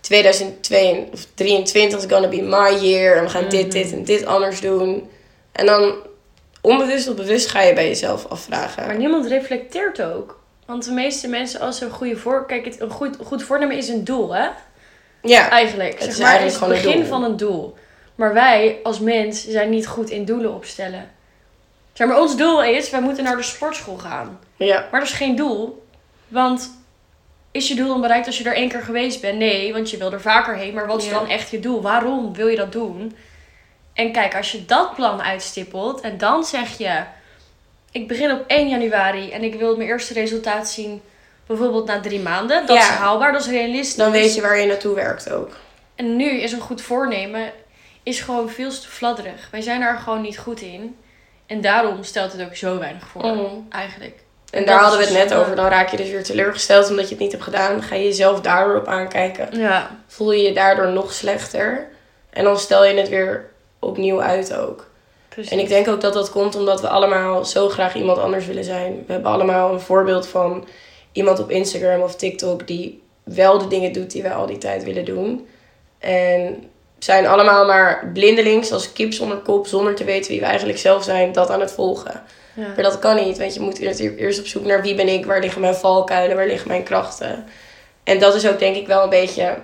2023 0.01 1.99
is 1.99 2.05
gonna 2.09 2.29
be 2.29 2.43
my 2.43 2.79
year. 2.87 3.17
En 3.17 3.25
we 3.25 3.31
gaan 3.31 3.49
dit, 3.49 3.73
dit 3.73 3.93
en 3.93 4.05
dit 4.05 4.25
anders 4.27 4.61
doen. 4.61 5.11
En 5.53 5.67
dan 5.67 5.95
onbewust 6.61 7.09
of 7.09 7.15
bewust 7.15 7.49
ga 7.49 7.63
je 7.63 7.73
bij 7.73 7.87
jezelf 7.87 8.27
afvragen. 8.27 8.87
Maar 8.87 8.97
niemand 8.97 9.27
reflecteert 9.27 10.03
ook. 10.03 10.40
Want 10.71 10.85
de 10.85 10.93
meeste 10.93 11.29
mensen, 11.29 11.61
als 11.61 11.79
ze 11.79 11.85
een 11.85 11.91
goede 11.91 12.17
voor... 12.17 12.47
Kijk, 12.47 12.65
het, 12.65 12.81
een 12.81 12.91
goed, 12.91 13.17
goed 13.25 13.43
voornemen 13.43 13.77
is 13.77 13.89
een 13.89 14.05
doel, 14.05 14.35
hè? 14.35 14.49
Ja, 15.23 15.49
Eigenlijk. 15.49 15.93
Het 15.93 16.03
zeg 16.03 16.13
is 16.13 16.19
maar, 16.19 16.37
eigenlijk 16.37 16.73
is 16.73 16.79
het 16.79 16.87
begin 16.87 17.07
van 17.07 17.25
een 17.25 17.37
doel. 17.37 17.77
Maar 18.15 18.33
wij 18.35 18.79
als 18.83 19.01
mens 19.01 19.49
zijn 19.49 19.71
niet 19.71 19.87
goed 19.87 20.11
in 20.11 20.25
doelen 20.25 20.55
opstellen. 20.55 21.11
Zeg 21.93 22.07
maar, 22.07 22.21
ons 22.21 22.37
doel 22.37 22.63
is, 22.65 22.91
wij 22.91 23.01
moeten 23.01 23.25
naar 23.25 23.37
de 23.37 23.43
sportschool 23.43 23.97
gaan. 23.97 24.39
ja, 24.57 24.89
Maar 24.91 25.01
dat 25.01 25.09
is 25.09 25.15
geen 25.15 25.37
doel. 25.37 25.87
Want 26.29 26.83
is 27.51 27.69
je 27.69 27.75
doel 27.75 27.89
dan 27.89 28.01
bereikt 28.01 28.27
als 28.27 28.39
je 28.39 28.45
er 28.45 28.55
één 28.55 28.69
keer 28.69 28.83
geweest 28.83 29.21
bent? 29.21 29.39
Nee, 29.39 29.73
want 29.73 29.91
je 29.91 29.97
wil 29.97 30.13
er 30.13 30.21
vaker 30.21 30.55
heen. 30.57 30.75
Maar 30.75 30.87
wat 30.87 31.03
is 31.03 31.09
Ja. 31.09 31.13
dan 31.13 31.29
echt 31.29 31.51
je 31.51 31.61
doel? 31.61 31.83
Waarom 31.83 32.35
wil 32.35 32.47
je 32.49 32.57
dat 32.57 32.73
doen? 32.73 33.17
En 33.95 34.13
kijk, 34.13 34.37
als 34.37 34.53
je 34.53 34.65
dat 34.65 34.95
plan 34.95 35.23
uitstippelt 35.23 36.01
en 36.01 36.19
dan 36.19 36.45
zeg 36.45 36.79
je... 36.79 37.03
Ik 37.91 38.09
begin 38.09 38.31
op 38.33 38.45
1 38.47 38.69
januari 38.69 39.31
en 39.31 39.43
ik 39.43 39.55
wil 39.55 39.77
mijn 39.77 39.89
eerste 39.89 40.15
resultaat 40.15 40.69
zien... 40.69 41.03
bijvoorbeeld 41.47 41.87
na 41.87 42.01
drie 42.01 42.21
maanden. 42.21 42.67
Dat 42.67 42.77
Ja. 42.77 42.83
is 42.83 42.89
haalbaar, 42.89 43.33
dat 43.33 43.41
is 43.41 43.47
realistisch. 43.49 43.97
dan 43.97 44.11
weet 44.11 44.35
je 44.35 44.41
waar 44.41 44.59
je 44.59 44.67
naartoe 44.67 44.95
werkt 44.95 45.31
ook. 45.31 45.57
En 45.95 46.17
nu 46.17 46.31
is 46.41 46.53
een 46.53 46.61
goed 46.61 46.83
voornemen 46.83 47.53
is 48.03 48.21
gewoon 48.21 48.51
veel 48.51 48.71
te 48.71 48.89
fladderig. 48.89 49.49
Wij 49.51 49.61
zijn 49.61 49.81
daar 49.81 49.99
gewoon 49.99 50.21
niet 50.21 50.39
goed 50.39 50.61
in. 50.61 50.97
En 51.47 51.61
daarom 51.61 52.03
stelt 52.05 52.33
het 52.33 52.43
ook 52.43 52.57
zo 52.57 52.79
weinig 52.79 53.07
voor, 53.09 53.25
Mhm. 53.27 53.45
eigenlijk. 53.69 54.19
En 54.51 54.65
daar 54.65 54.81
hadden 54.81 54.99
we 54.99 55.05
het 55.05 55.15
net 55.15 55.35
over. 55.35 55.57
Dan 55.57 55.67
raak 55.69 55.89
je 55.89 55.97
dus 55.97 56.11
weer 56.11 56.25
teleurgesteld 56.25 56.91
omdat 56.91 57.05
je 57.05 57.11
het 57.15 57.23
niet 57.23 57.33
hebt 57.33 57.45
gedaan. 57.45 57.73
Dan 57.73 57.83
ga 57.83 57.95
je 57.95 58.05
jezelf 58.05 58.41
daarop 58.41 58.87
aankijken. 58.87 59.59
Ja, 59.59 59.91
Voel 60.07 60.33
je 60.33 60.43
je 60.43 60.53
daardoor 60.53 60.89
nog 60.89 61.13
slechter. 61.13 61.89
En 62.31 62.45
dan 62.45 62.59
stel 62.59 62.85
je 62.85 62.95
het 62.95 63.09
weer 63.09 63.51
opnieuw 63.79 64.23
uit 64.23 64.55
ook. 64.55 64.87
Precies. 65.31 65.53
En 65.53 65.59
ik 65.59 65.69
denk 65.69 65.89
ook 65.89 66.01
dat 66.01 66.13
dat 66.13 66.31
komt 66.31 66.57
omdat 66.57 66.81
we 66.81 66.89
allemaal 66.89 67.45
zo 67.45 67.69
graag 67.69 67.95
iemand 67.95 68.19
anders 68.19 68.47
willen 68.47 68.65
zijn. 68.65 69.05
We 69.07 69.13
hebben 69.13 69.33
allemaal 69.33 69.73
een 69.73 69.81
voorbeeld 69.81 70.27
van 70.27 70.67
iemand 71.13 71.39
op 71.39 71.51
Instagram 71.51 72.01
of 72.01 72.17
TikTok 72.17 72.67
die 72.67 73.03
wel 73.23 73.59
de 73.59 73.67
dingen 73.67 73.93
doet 73.93 74.11
die 74.11 74.23
wij 74.23 74.35
al 74.35 74.47
die 74.47 74.59
tijd 74.59 74.85
willen 74.85 75.05
doen. 75.05 75.47
En 75.99 76.71
zijn 76.99 77.27
allemaal 77.27 77.67
maar 77.67 78.11
blindelings 78.13 78.73
als 78.73 78.93
kip 78.93 79.13
zonder 79.13 79.39
kop, 79.39 79.67
zonder 79.67 79.95
te 79.95 80.05
weten 80.05 80.31
wie 80.31 80.41
we 80.41 80.47
eigenlijk 80.47 80.79
zelf 80.79 81.05
zijn, 81.05 81.33
dat 81.33 81.51
aan 81.51 81.61
het 81.61 81.73
volgen. 81.73 82.23
Ja. 82.55 82.67
Maar 82.67 82.83
dat 82.83 82.99
kan 82.99 83.17
niet, 83.17 83.39
want 83.39 83.55
je 83.55 83.61
moet 83.61 83.81
natuurlijk 83.81 84.21
eerst 84.21 84.39
op 84.39 84.47
zoek 84.47 84.65
naar 84.65 84.83
wie 84.83 84.95
ben 84.95 85.09
ik, 85.09 85.27
waar 85.27 85.41
liggen 85.41 85.61
mijn 85.61 85.75
valkuilen, 85.75 86.37
waar 86.37 86.47
liggen 86.47 86.69
mijn 86.69 86.83
krachten. 86.83 87.45
En 88.05 88.19
dat 88.19 88.35
is 88.35 88.49
ook 88.49 88.59
denk 88.59 88.77
ik 88.77 88.87
wel 88.87 89.03
een 89.03 89.09
beetje 89.09 89.57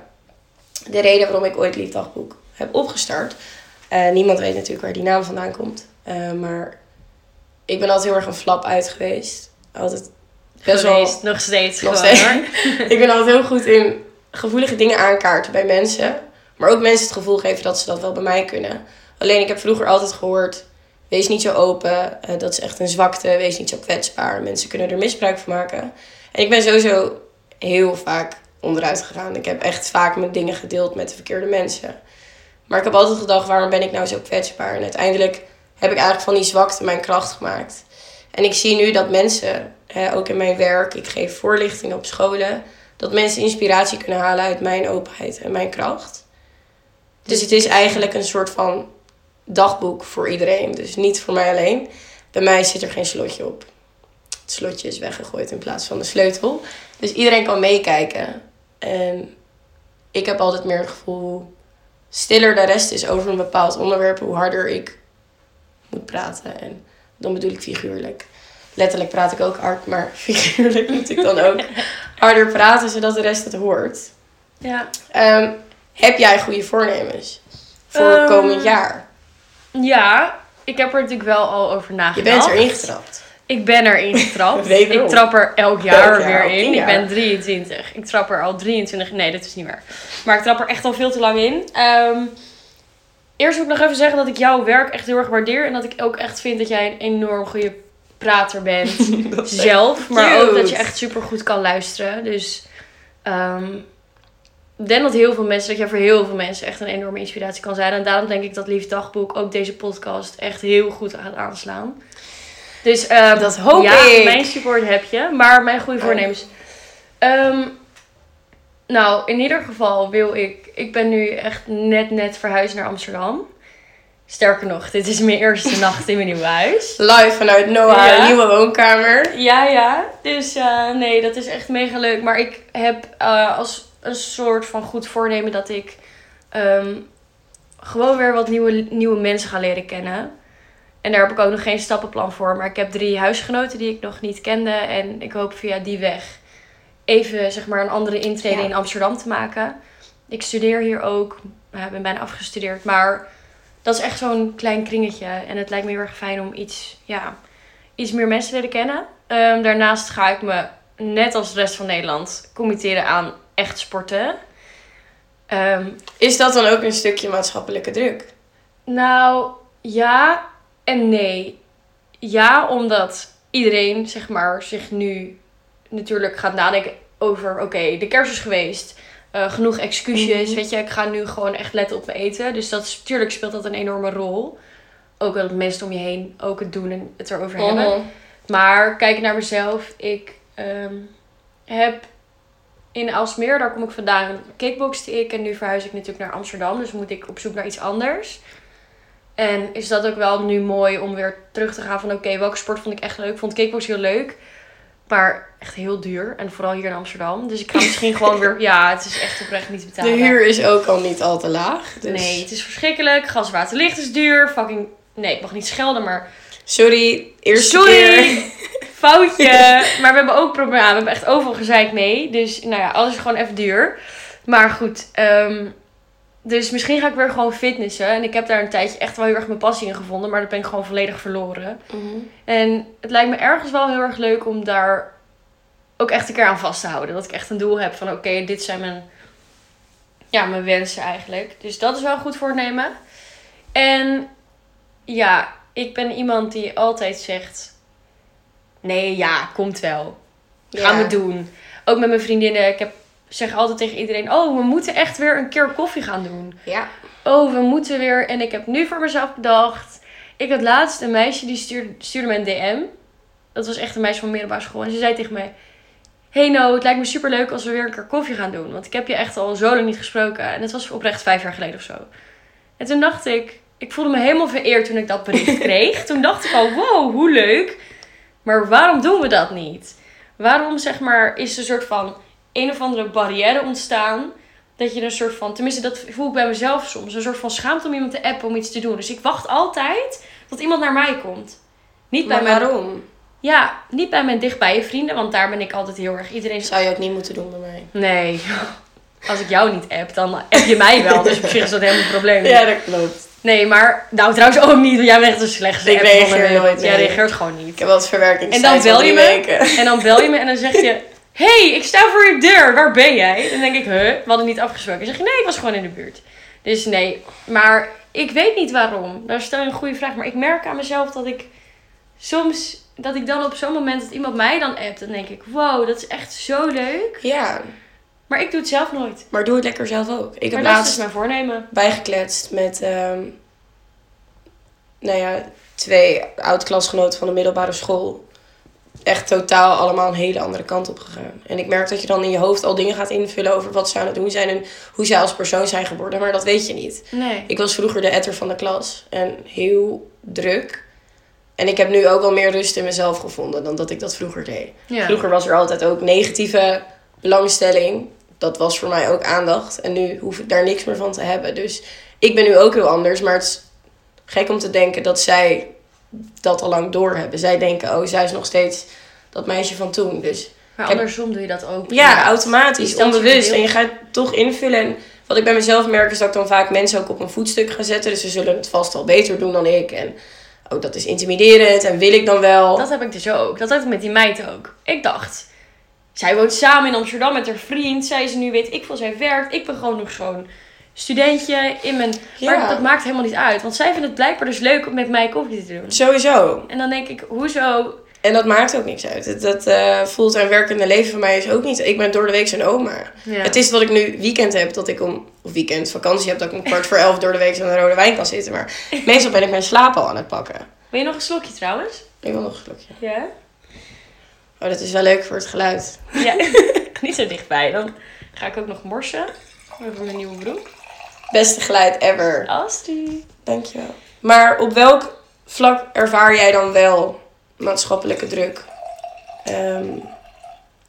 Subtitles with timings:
[0.91, 3.35] de reden waarom ik ooit Liefdagboek heb opgestart.
[3.89, 5.87] Eh, niemand weet natuurlijk waar die naam vandaan komt.
[6.03, 6.79] Eh, maar
[7.65, 9.51] ik ben altijd heel erg een flap uit geweest.
[9.73, 10.11] Altijd
[10.65, 12.23] best wel nog steeds nog gewoon, steeds.
[12.23, 12.87] hoor.
[12.93, 16.21] ik ben altijd heel goed in gevoelige dingen aankaarten bij mensen.
[16.57, 18.85] Maar ook mensen het gevoel geven dat ze dat wel bij mij kunnen.
[19.19, 20.65] Alleen ik heb vroeger altijd gehoord...
[21.09, 22.23] Wees niet zo open.
[22.23, 23.29] eh, dat is echt een zwakte.
[23.37, 24.43] Wees niet zo kwetsbaar.
[24.43, 25.93] Mensen kunnen er misbruik van maken.
[26.33, 27.21] En ik ben sowieso
[27.59, 29.37] heel vaak onderuit gegaan.
[29.37, 32.01] Ik heb echt vaak mijn dingen gedeeld met de verkeerde mensen.
[32.67, 34.75] Maar ik heb altijd gedacht, waarom ben ik nou zo kwetsbaar?
[34.75, 35.35] En uiteindelijk
[35.75, 37.85] heb ik eigenlijk van die zwakte mijn kracht gemaakt.
[38.31, 42.07] En ik zie nu dat mensen, hè, ook in mijn werk, ik geef voorlichtingen op
[42.07, 42.63] scholen,
[42.97, 46.27] dat mensen inspiratie kunnen halen uit mijn openheid en mijn kracht.
[47.23, 48.89] Dus het is eigenlijk een soort van
[49.45, 50.73] dagboek voor iedereen.
[50.73, 51.89] Dus niet voor mij alleen.
[52.31, 53.65] Bij mij zit er geen slotje op.
[54.43, 56.61] Het slotje is weggegooid in plaats van de sleutel.
[56.99, 58.43] Dus iedereen kan meekijken.
[58.79, 59.35] En
[60.11, 61.55] ik heb altijd meer het gevoel,
[62.19, 64.99] stiller de rest is over een bepaald onderwerp, hoe harder ik
[65.89, 66.61] moet praten.
[66.61, 66.85] En
[67.17, 68.27] dan bedoel ik figuurlijk.
[68.75, 71.61] Letterlijk praat ik ook hard, maar figuurlijk moet ik dan ook
[72.19, 73.99] harder praten, zodat de rest het hoort.
[74.59, 74.89] Ja.
[75.11, 75.51] Ehm,
[75.93, 77.41] heb jij goede voornemens
[77.89, 79.09] voor Ehm, komend jaar?
[79.71, 82.47] ja, ik heb er natuurlijk wel al over Je nagedacht.
[82.47, 83.23] bent erin getrapt.
[83.47, 84.71] Ik ben erin getrapt.
[84.71, 86.75] Ik trap er elk jaar, Elk jaar, weer in.
[86.75, 87.95] Ik ben 23.
[87.95, 89.13] Ik trap er al 23.
[89.13, 89.83] Nee, dat is niet waar.
[90.25, 91.69] Maar ik trap er echt al veel te lang in.
[91.73, 92.19] Ehm,
[93.37, 95.67] eerst wil ik nog even zeggen dat ik jouw werk echt heel erg waardeer.
[95.67, 97.75] En dat ik ook echt vind dat jij een enorm goede
[98.19, 98.91] prater bent.
[99.45, 100.09] Zelf.
[100.09, 102.25] Maar ook dat je echt super goed kan luisteren.
[102.25, 102.67] Dus
[103.23, 103.75] ehm,
[104.79, 107.19] ik denk dat heel veel mensen, dat jij voor heel veel mensen echt een enorme
[107.19, 107.93] inspiratie kan zijn.
[107.93, 112.03] En daarom denk ik dat Lief Dagboek ook deze podcast echt heel goed gaat aanslaan.
[112.87, 114.25] Dus ehm, Dat hoop ja, ik.
[114.25, 116.47] mijn support heb je, maar mijn goede voornemens.
[117.19, 117.59] Ehm,
[118.87, 120.69] nou, in ieder geval wil ik.
[120.75, 123.47] Ik ben nu echt net net verhuisd naar Amsterdam.
[124.27, 126.95] Sterker nog, dit is mijn eerste nacht in mijn nieuwe huis.
[126.97, 128.27] Live vanuit Noah, Ja.
[128.27, 129.39] nieuwe woonkamer.
[129.39, 130.05] Ja, ja.
[130.23, 132.23] Dus eh, nee, dat is echt mega leuk.
[132.23, 135.97] Maar ik heb eh, als een soort van goed voornemen dat ik
[136.49, 136.95] ehm,
[137.81, 140.31] gewoon weer wat nieuwe, nieuwe mensen ga leren kennen.
[141.07, 142.57] En daar heb ik ook nog geen stappenplan voor.
[142.57, 144.71] Maar ik heb drie huisgenoten die ik nog niet kende.
[144.71, 146.39] En ik hoop via die weg
[147.05, 148.65] even zeg maar een andere intrede Ja.
[148.65, 149.77] in Amsterdam te maken.
[150.29, 151.41] Ik studeer hier ook.
[151.71, 152.85] Nou, Ik ben bijna afgestudeerd.
[152.85, 153.27] Maar
[153.83, 155.27] dat is echt zo'n klein kringetje.
[155.27, 157.37] En het lijkt me heel erg fijn om iets, ja,
[157.95, 159.07] iets meer mensen te leren kennen.
[159.27, 164.35] Ehm, daarnaast ga ik me, net als de rest van Nederland, committeren aan echt sporten.
[165.47, 168.25] Ehm, Is dat dan ook een stukje maatschappelijke druk?
[168.85, 170.55] nou, ja
[170.87, 171.59] en nee.
[172.19, 175.39] Ja, omdat iedereen, zeg maar, zich nu
[175.89, 177.61] natuurlijk gaat nadenken over...
[177.61, 178.99] Oké, de kerst is geweest.
[179.31, 180.47] eh, genoeg excuses.
[180.47, 180.55] Mhm.
[180.55, 182.55] Weet je, ik ga nu gewoon echt letten op mijn eten.
[182.55, 184.59] Dus dat is, natuurlijk speelt dat een enorme rol.
[185.19, 187.85] Ook dat mensen om je heen ook het doen en het erover hebben.
[187.85, 188.01] Mhm.
[188.47, 189.95] Maar kijk naar mezelf.
[189.97, 190.95] Ik ehm,
[191.65, 192.05] heb
[192.93, 195.33] in Alsmeer, daar kom ik vandaan, kickboxte ik.
[195.33, 196.79] En nu verhuis ik natuurlijk naar Amsterdam.
[196.79, 198.41] Dus moet ik op zoek naar iets anders.
[199.37, 202.13] En is dat ook wel nu mooi om weer terug te gaan van...
[202.13, 203.33] Oké, welke sport vond ik echt leuk?
[203.33, 204.37] Ik vond kickbox heel leuk.
[205.09, 206.35] Maar echt heel duur.
[206.37, 207.49] En vooral hier in Amsterdam.
[207.49, 208.61] Dus ik ga misschien gewoon weer...
[208.61, 210.19] Ja, het is echt oprecht niet te De betalen.
[210.27, 211.93] huur is ook al niet al te laag.
[212.01, 213.27] Dus Nee, het is verschrikkelijk.
[213.29, 214.49] Gas, water, licht is duur.
[214.49, 214.87] Fucking...
[215.15, 216.31] Nee, ik mag niet schelden, maar...
[216.65, 217.93] Sorry, eerste Sorry!
[217.93, 218.43] keer.
[219.03, 219.83] Foutje!
[220.01, 220.79] maar we hebben ook problemen.
[220.81, 222.31] Ja, we hebben echt overal gezeik mee.
[222.31, 223.99] Dus nou ja, alles is gewoon even duur.
[224.45, 225.67] Maar goed, ehm,
[226.49, 228.07] dus misschien ga ik weer gewoon fitnessen.
[228.07, 230.31] En ik heb daar een tijdje echt wel heel erg mijn passie in gevonden.
[230.31, 231.81] Maar dat ben ik gewoon volledig verloren.
[231.93, 232.17] Mhm.
[232.45, 235.13] En het lijkt me ergens wel heel erg leuk om daar
[235.97, 237.15] ook echt een keer aan vast te houden.
[237.15, 239.05] Dat ik echt een doel heb van oké, dit zijn mijn,
[240.31, 241.57] ja, mijn wensen eigenlijk.
[241.61, 242.93] Dus dat is wel goed voornemen.
[243.73, 244.29] En
[245.05, 247.75] ja, ik ben iemand die altijd zegt...
[248.81, 250.19] Nee, ja, komt wel.
[250.71, 251.03] Gaan Ja.
[251.03, 251.51] we doen.
[251.85, 252.69] Ook met mijn vriendinnen.
[252.69, 252.93] Ik heb,
[253.29, 254.33] zeg altijd tegen iedereen...
[254.33, 256.59] Oh, we moeten echt weer een keer koffie gaan doen.
[256.65, 256.89] Ja.
[257.25, 258.29] Oh, we moeten weer.
[258.29, 260.05] En ik heb nu voor mezelf bedacht.
[260.37, 262.83] Ik had laatst een meisje die stuurde, stuurde me een DM.
[263.53, 264.85] Dat was echt een meisje van middelbare school.
[264.85, 265.55] En ze zei tegen mij:
[266.31, 268.73] Hey No, het lijkt me super leuk als we weer een keer koffie gaan doen.
[268.73, 270.45] Want ik heb je echt al zo lang niet gesproken.
[270.53, 271.95] En het was oprecht vijf jaar geleden of zo.
[272.77, 276.05] En toen dacht ik, ik voelde me helemaal vereerd toen ik dat bericht kreeg.
[276.05, 277.79] toen dacht ik al: Wow, hoe leuk.
[278.43, 279.95] Maar waarom doen we dat niet?
[280.37, 282.17] Waarom zeg maar is er een soort van
[282.57, 284.33] een of andere barrière ontstaan?
[284.77, 287.51] Dat je een soort van, tenminste dat voel ik bij mezelf soms, een soort van
[287.51, 288.97] schaamte om iemand te appen om iets te doen.
[288.97, 291.61] Dus ik wacht altijd tot iemand naar mij komt.
[292.09, 293.05] Niet bij Maar mijn, waarom?
[293.41, 296.33] ja, niet bij mijn dichtbije vrienden, want daar ben ik altijd heel erg.
[296.33, 297.87] Iedereen Zou je ook niet moeten doen bij mij.
[297.91, 298.41] Nee,
[299.31, 301.23] als ik jou niet app, dan app je mij wel.
[301.23, 302.45] Dus op zich is dat helemaal een probleem.
[302.45, 303.29] Ja, dat klopt.
[303.41, 306.81] Nee, maar nou trouwens ook niet, want jij bent echt de slechtste Ik reageer nooit,
[306.81, 307.69] Jij reageert gewoon niet.
[307.69, 309.57] Ik heb wel het verwerkingstijd En dan bel je me?
[309.79, 311.01] En dan bel je me en dan zeg je...
[311.37, 312.75] hey, ik sta voor je deur.
[312.75, 313.51] Waar ben jij?
[313.51, 313.93] Dan denk ik, huh?
[313.95, 315.07] We hadden niet afgesproken.
[315.07, 316.23] Zeg je, nee, ik was gewoon in de buurt.
[316.63, 319.23] Dus nee, maar ik weet niet waarom.
[319.27, 320.15] Daar stel je een goede vraag.
[320.15, 321.45] Maar ik merk aan mezelf dat ik
[322.19, 322.85] soms...
[322.99, 325.87] Dat ik dan op zo'n moment dat iemand mij dan appt, dan denk ik, wow,
[325.87, 327.19] dat is echt zo leuk.
[327.23, 327.61] Ja,
[328.27, 329.27] Maar ik doe het zelf nooit.
[329.31, 330.35] maar doe het lekker zelf ook.
[330.35, 331.67] Ik heb maar is dus laatst mijn voornemen.
[331.71, 333.21] bijgekletst met, ehm,
[334.99, 338.26] nou ja, twee oud-klasgenoten van de middelbare school.
[339.07, 341.43] Echt totaal allemaal een hele andere kant op gegaan.
[341.47, 343.89] En ik merk dat je dan in je hoofd al dingen gaat invullen over wat
[343.89, 346.21] ze aan het doen zijn en hoe zij als persoon zijn geworden.
[346.21, 347.05] Maar dat weet je niet.
[347.11, 347.45] Nee.
[347.47, 350.85] Ik was vroeger de etter van de klas en heel druk.
[351.55, 354.17] En ik heb nu ook wel meer rust in mezelf gevonden dan dat ik dat
[354.17, 354.69] vroeger deed.
[354.87, 355.05] Ja.
[355.05, 356.83] Vroeger was er altijd ook negatieve
[357.21, 358.09] belangstelling.
[358.39, 359.81] Dat was voor mij ook aandacht.
[359.81, 361.55] En nu hoef ik daar niks meer van te hebben.
[361.55, 361.83] Dus
[362.19, 363.21] ik ben nu ook heel anders.
[363.21, 363.63] Maar het is
[364.25, 365.71] gek om te denken dat zij
[366.41, 367.39] dat al lang doorhebben.
[367.39, 368.85] Zij denken, oh, zij is nog steeds
[369.31, 370.21] dat meisje van toen.
[370.21, 371.93] Dus Maar andersom doe je dat ook.
[371.93, 373.51] ja, automatisch, onbewust.
[373.51, 374.81] En je gaat toch invullen.
[374.81, 374.97] En
[375.27, 377.71] wat ik bij mezelf merk is dat ik dan vaak mensen ook op een voetstuk
[377.71, 378.11] ga zetten.
[378.11, 379.91] Dus ze zullen het vast al beter doen dan ik.
[379.91, 380.15] En
[380.69, 381.85] ook dat is intimiderend.
[381.85, 382.77] En wil ik dan wel.
[382.77, 383.59] Dat heb ik dus ook.
[383.59, 384.75] Dat had ik met die meid ook.
[384.83, 385.47] Ik dacht,
[386.13, 388.07] zij woont samen in Amsterdam met haar vriend.
[388.07, 389.55] Zij is nu, weet ik veel, zij werkt.
[389.55, 390.47] Ik ben gewoon nog zo'n
[390.99, 392.15] studentje in mijn...
[392.39, 392.51] Ja.
[392.51, 393.63] Maar dat maakt helemaal niet uit.
[393.63, 395.91] Want zij vindt het blijkbaar dus leuk om met mij koffie te doen.
[395.91, 396.65] Sowieso.
[396.69, 397.95] En dan denk ik, hoezo?
[398.21, 399.41] En dat maakt ook niks uit.
[399.43, 401.79] Dat eh voelt en werkende leven van mij is ook niet.
[401.79, 403.13] Ik ben door de week zijn oma.
[403.23, 403.41] Ja.
[403.41, 405.29] Het is dat ik nu weekend heb, dat ik om.
[405.43, 407.79] Of weekend, vakantie heb, dat ik om kwart voor elf door de week aan de
[407.79, 408.53] rode wijn kan zitten.
[408.53, 408.73] Maar
[409.07, 410.67] meestal ben ik mijn slaap al aan het pakken.
[410.89, 412.03] Wil je nog een slokje trouwens?
[412.21, 412.95] Ik wil nog een slokje.
[412.99, 413.27] Ja.
[414.61, 415.99] Oh, dat is wel leuk voor het geluid.
[416.13, 416.35] Ja.
[417.01, 417.71] niet zo dichtbij.
[417.71, 417.95] Dan
[418.35, 419.25] ga ik ook nog morsen.
[419.89, 420.69] Over mijn nieuwe broek.
[421.31, 422.47] Beste geluid ever.
[422.47, 423.25] Asti.
[423.43, 423.95] Dankjewel.
[424.21, 427.21] Maar op welk vlak ervaar jij dan wel
[427.57, 428.65] maatschappelijke druk?
[429.45, 429.87] Ehm,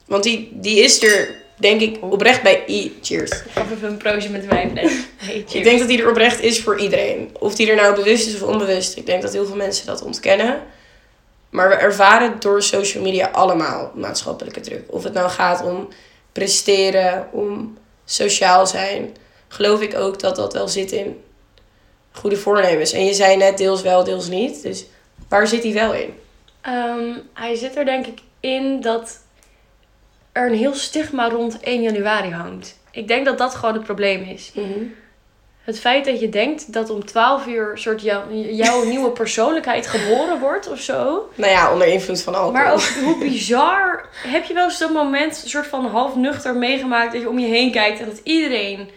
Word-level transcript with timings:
want 0.06 0.22
die, 0.22 0.48
die 0.52 0.80
is 0.80 1.02
er, 1.02 1.42
denk 1.56 1.80
ik, 1.80 1.96
oprecht 2.00 2.42
bij 2.42 2.64
i. 2.68 2.98
Cheers. 3.02 3.30
Ik 3.30 3.72
even 3.72 3.88
een 3.88 3.96
proosje 3.96 4.30
met 4.30 4.46
wijn. 4.46 4.78
Hey. 5.18 5.44
Ik 5.52 5.64
denk 5.64 5.78
dat 5.78 5.88
die 5.88 6.02
er 6.02 6.08
oprecht 6.08 6.40
is 6.40 6.60
voor 6.60 6.80
iedereen. 6.80 7.36
Of 7.38 7.54
die 7.54 7.70
er 7.70 7.76
nou 7.76 7.94
bewust 7.94 8.26
is 8.26 8.34
of 8.34 8.48
onbewust. 8.48 8.96
Ik 8.96 9.06
denk 9.06 9.22
dat 9.22 9.32
heel 9.32 9.46
veel 9.46 9.56
mensen 9.56 9.86
dat 9.86 10.02
ontkennen. 10.02 10.62
Maar 11.50 11.68
we 11.68 11.74
ervaren 11.74 12.40
door 12.40 12.62
social 12.62 13.02
media 13.02 13.28
allemaal 13.32 13.92
maatschappelijke 13.94 14.60
druk. 14.60 14.84
Of 14.86 15.02
het 15.04 15.12
nou 15.12 15.30
gaat 15.30 15.62
om 15.62 15.88
presteren, 16.32 17.28
om 17.32 17.78
sociaal 18.04 18.66
zijn. 18.66 19.16
Geloof 19.48 19.80
ik 19.80 19.94
ook 19.94 20.20
dat 20.20 20.36
dat 20.36 20.52
wel 20.52 20.68
zit 20.68 20.92
in 20.92 21.20
goede 22.18 22.36
voornemens. 22.36 22.92
En 22.92 23.04
je 23.04 23.14
zei 23.14 23.36
net 23.36 23.58
deels 23.58 23.82
wel, 23.82 24.04
deels 24.04 24.28
niet. 24.28 24.62
Dus 24.62 24.86
waar 25.28 25.46
zit 25.46 25.62
die 25.62 25.74
wel 25.74 25.94
in? 25.94 26.14
Ehm, 26.60 27.12
hij 27.34 27.54
zit 27.54 27.76
er 27.76 27.84
denk 27.84 28.06
ik 28.06 28.18
in 28.40 28.80
dat 28.80 29.18
er 30.32 30.46
een 30.46 30.58
heel 30.58 30.74
stigma 30.74 31.28
rond 31.28 31.58
1 31.60 31.82
januari 31.82 32.30
hangt. 32.30 32.78
Ik 32.90 33.08
denk 33.08 33.24
dat 33.24 33.38
dat 33.38 33.54
gewoon 33.54 33.74
het 33.74 33.84
probleem 33.84 34.22
is. 34.22 34.52
Het 35.62 35.80
feit 35.80 36.04
dat 36.04 36.20
je 36.20 36.28
denkt 36.28 36.72
dat 36.72 36.90
om 36.90 37.04
12 37.04 37.46
uur 37.46 37.78
soort 37.78 38.02
jou, 38.02 38.34
jouw 38.34 38.84
nieuwe 38.92 39.10
persoonlijkheid 39.10 39.86
geboren 39.86 40.40
wordt 40.40 40.70
of 40.70 40.80
zo. 40.80 41.28
Nou 41.34 41.52
ja, 41.52 41.72
onder 41.72 41.86
invloed 41.86 42.22
van 42.22 42.34
alcohol. 42.34 42.52
Maar 42.52 42.72
ook 42.72 42.80
hoe 43.04 43.18
bizar. 43.18 44.08
Heb 44.12 44.44
je 44.44 44.54
wel 44.54 44.64
eens 44.64 44.78
dat 44.78 44.92
moment 44.92 45.42
soort 45.46 45.66
van 45.66 45.86
half 45.86 46.16
nuchter 46.16 46.56
meegemaakt 46.56 47.12
dat 47.12 47.20
je 47.20 47.28
om 47.28 47.38
je 47.38 47.46
heen 47.46 47.72
kijkt 47.72 48.00
en 48.00 48.06
dat 48.06 48.20
iedereen 48.22 48.90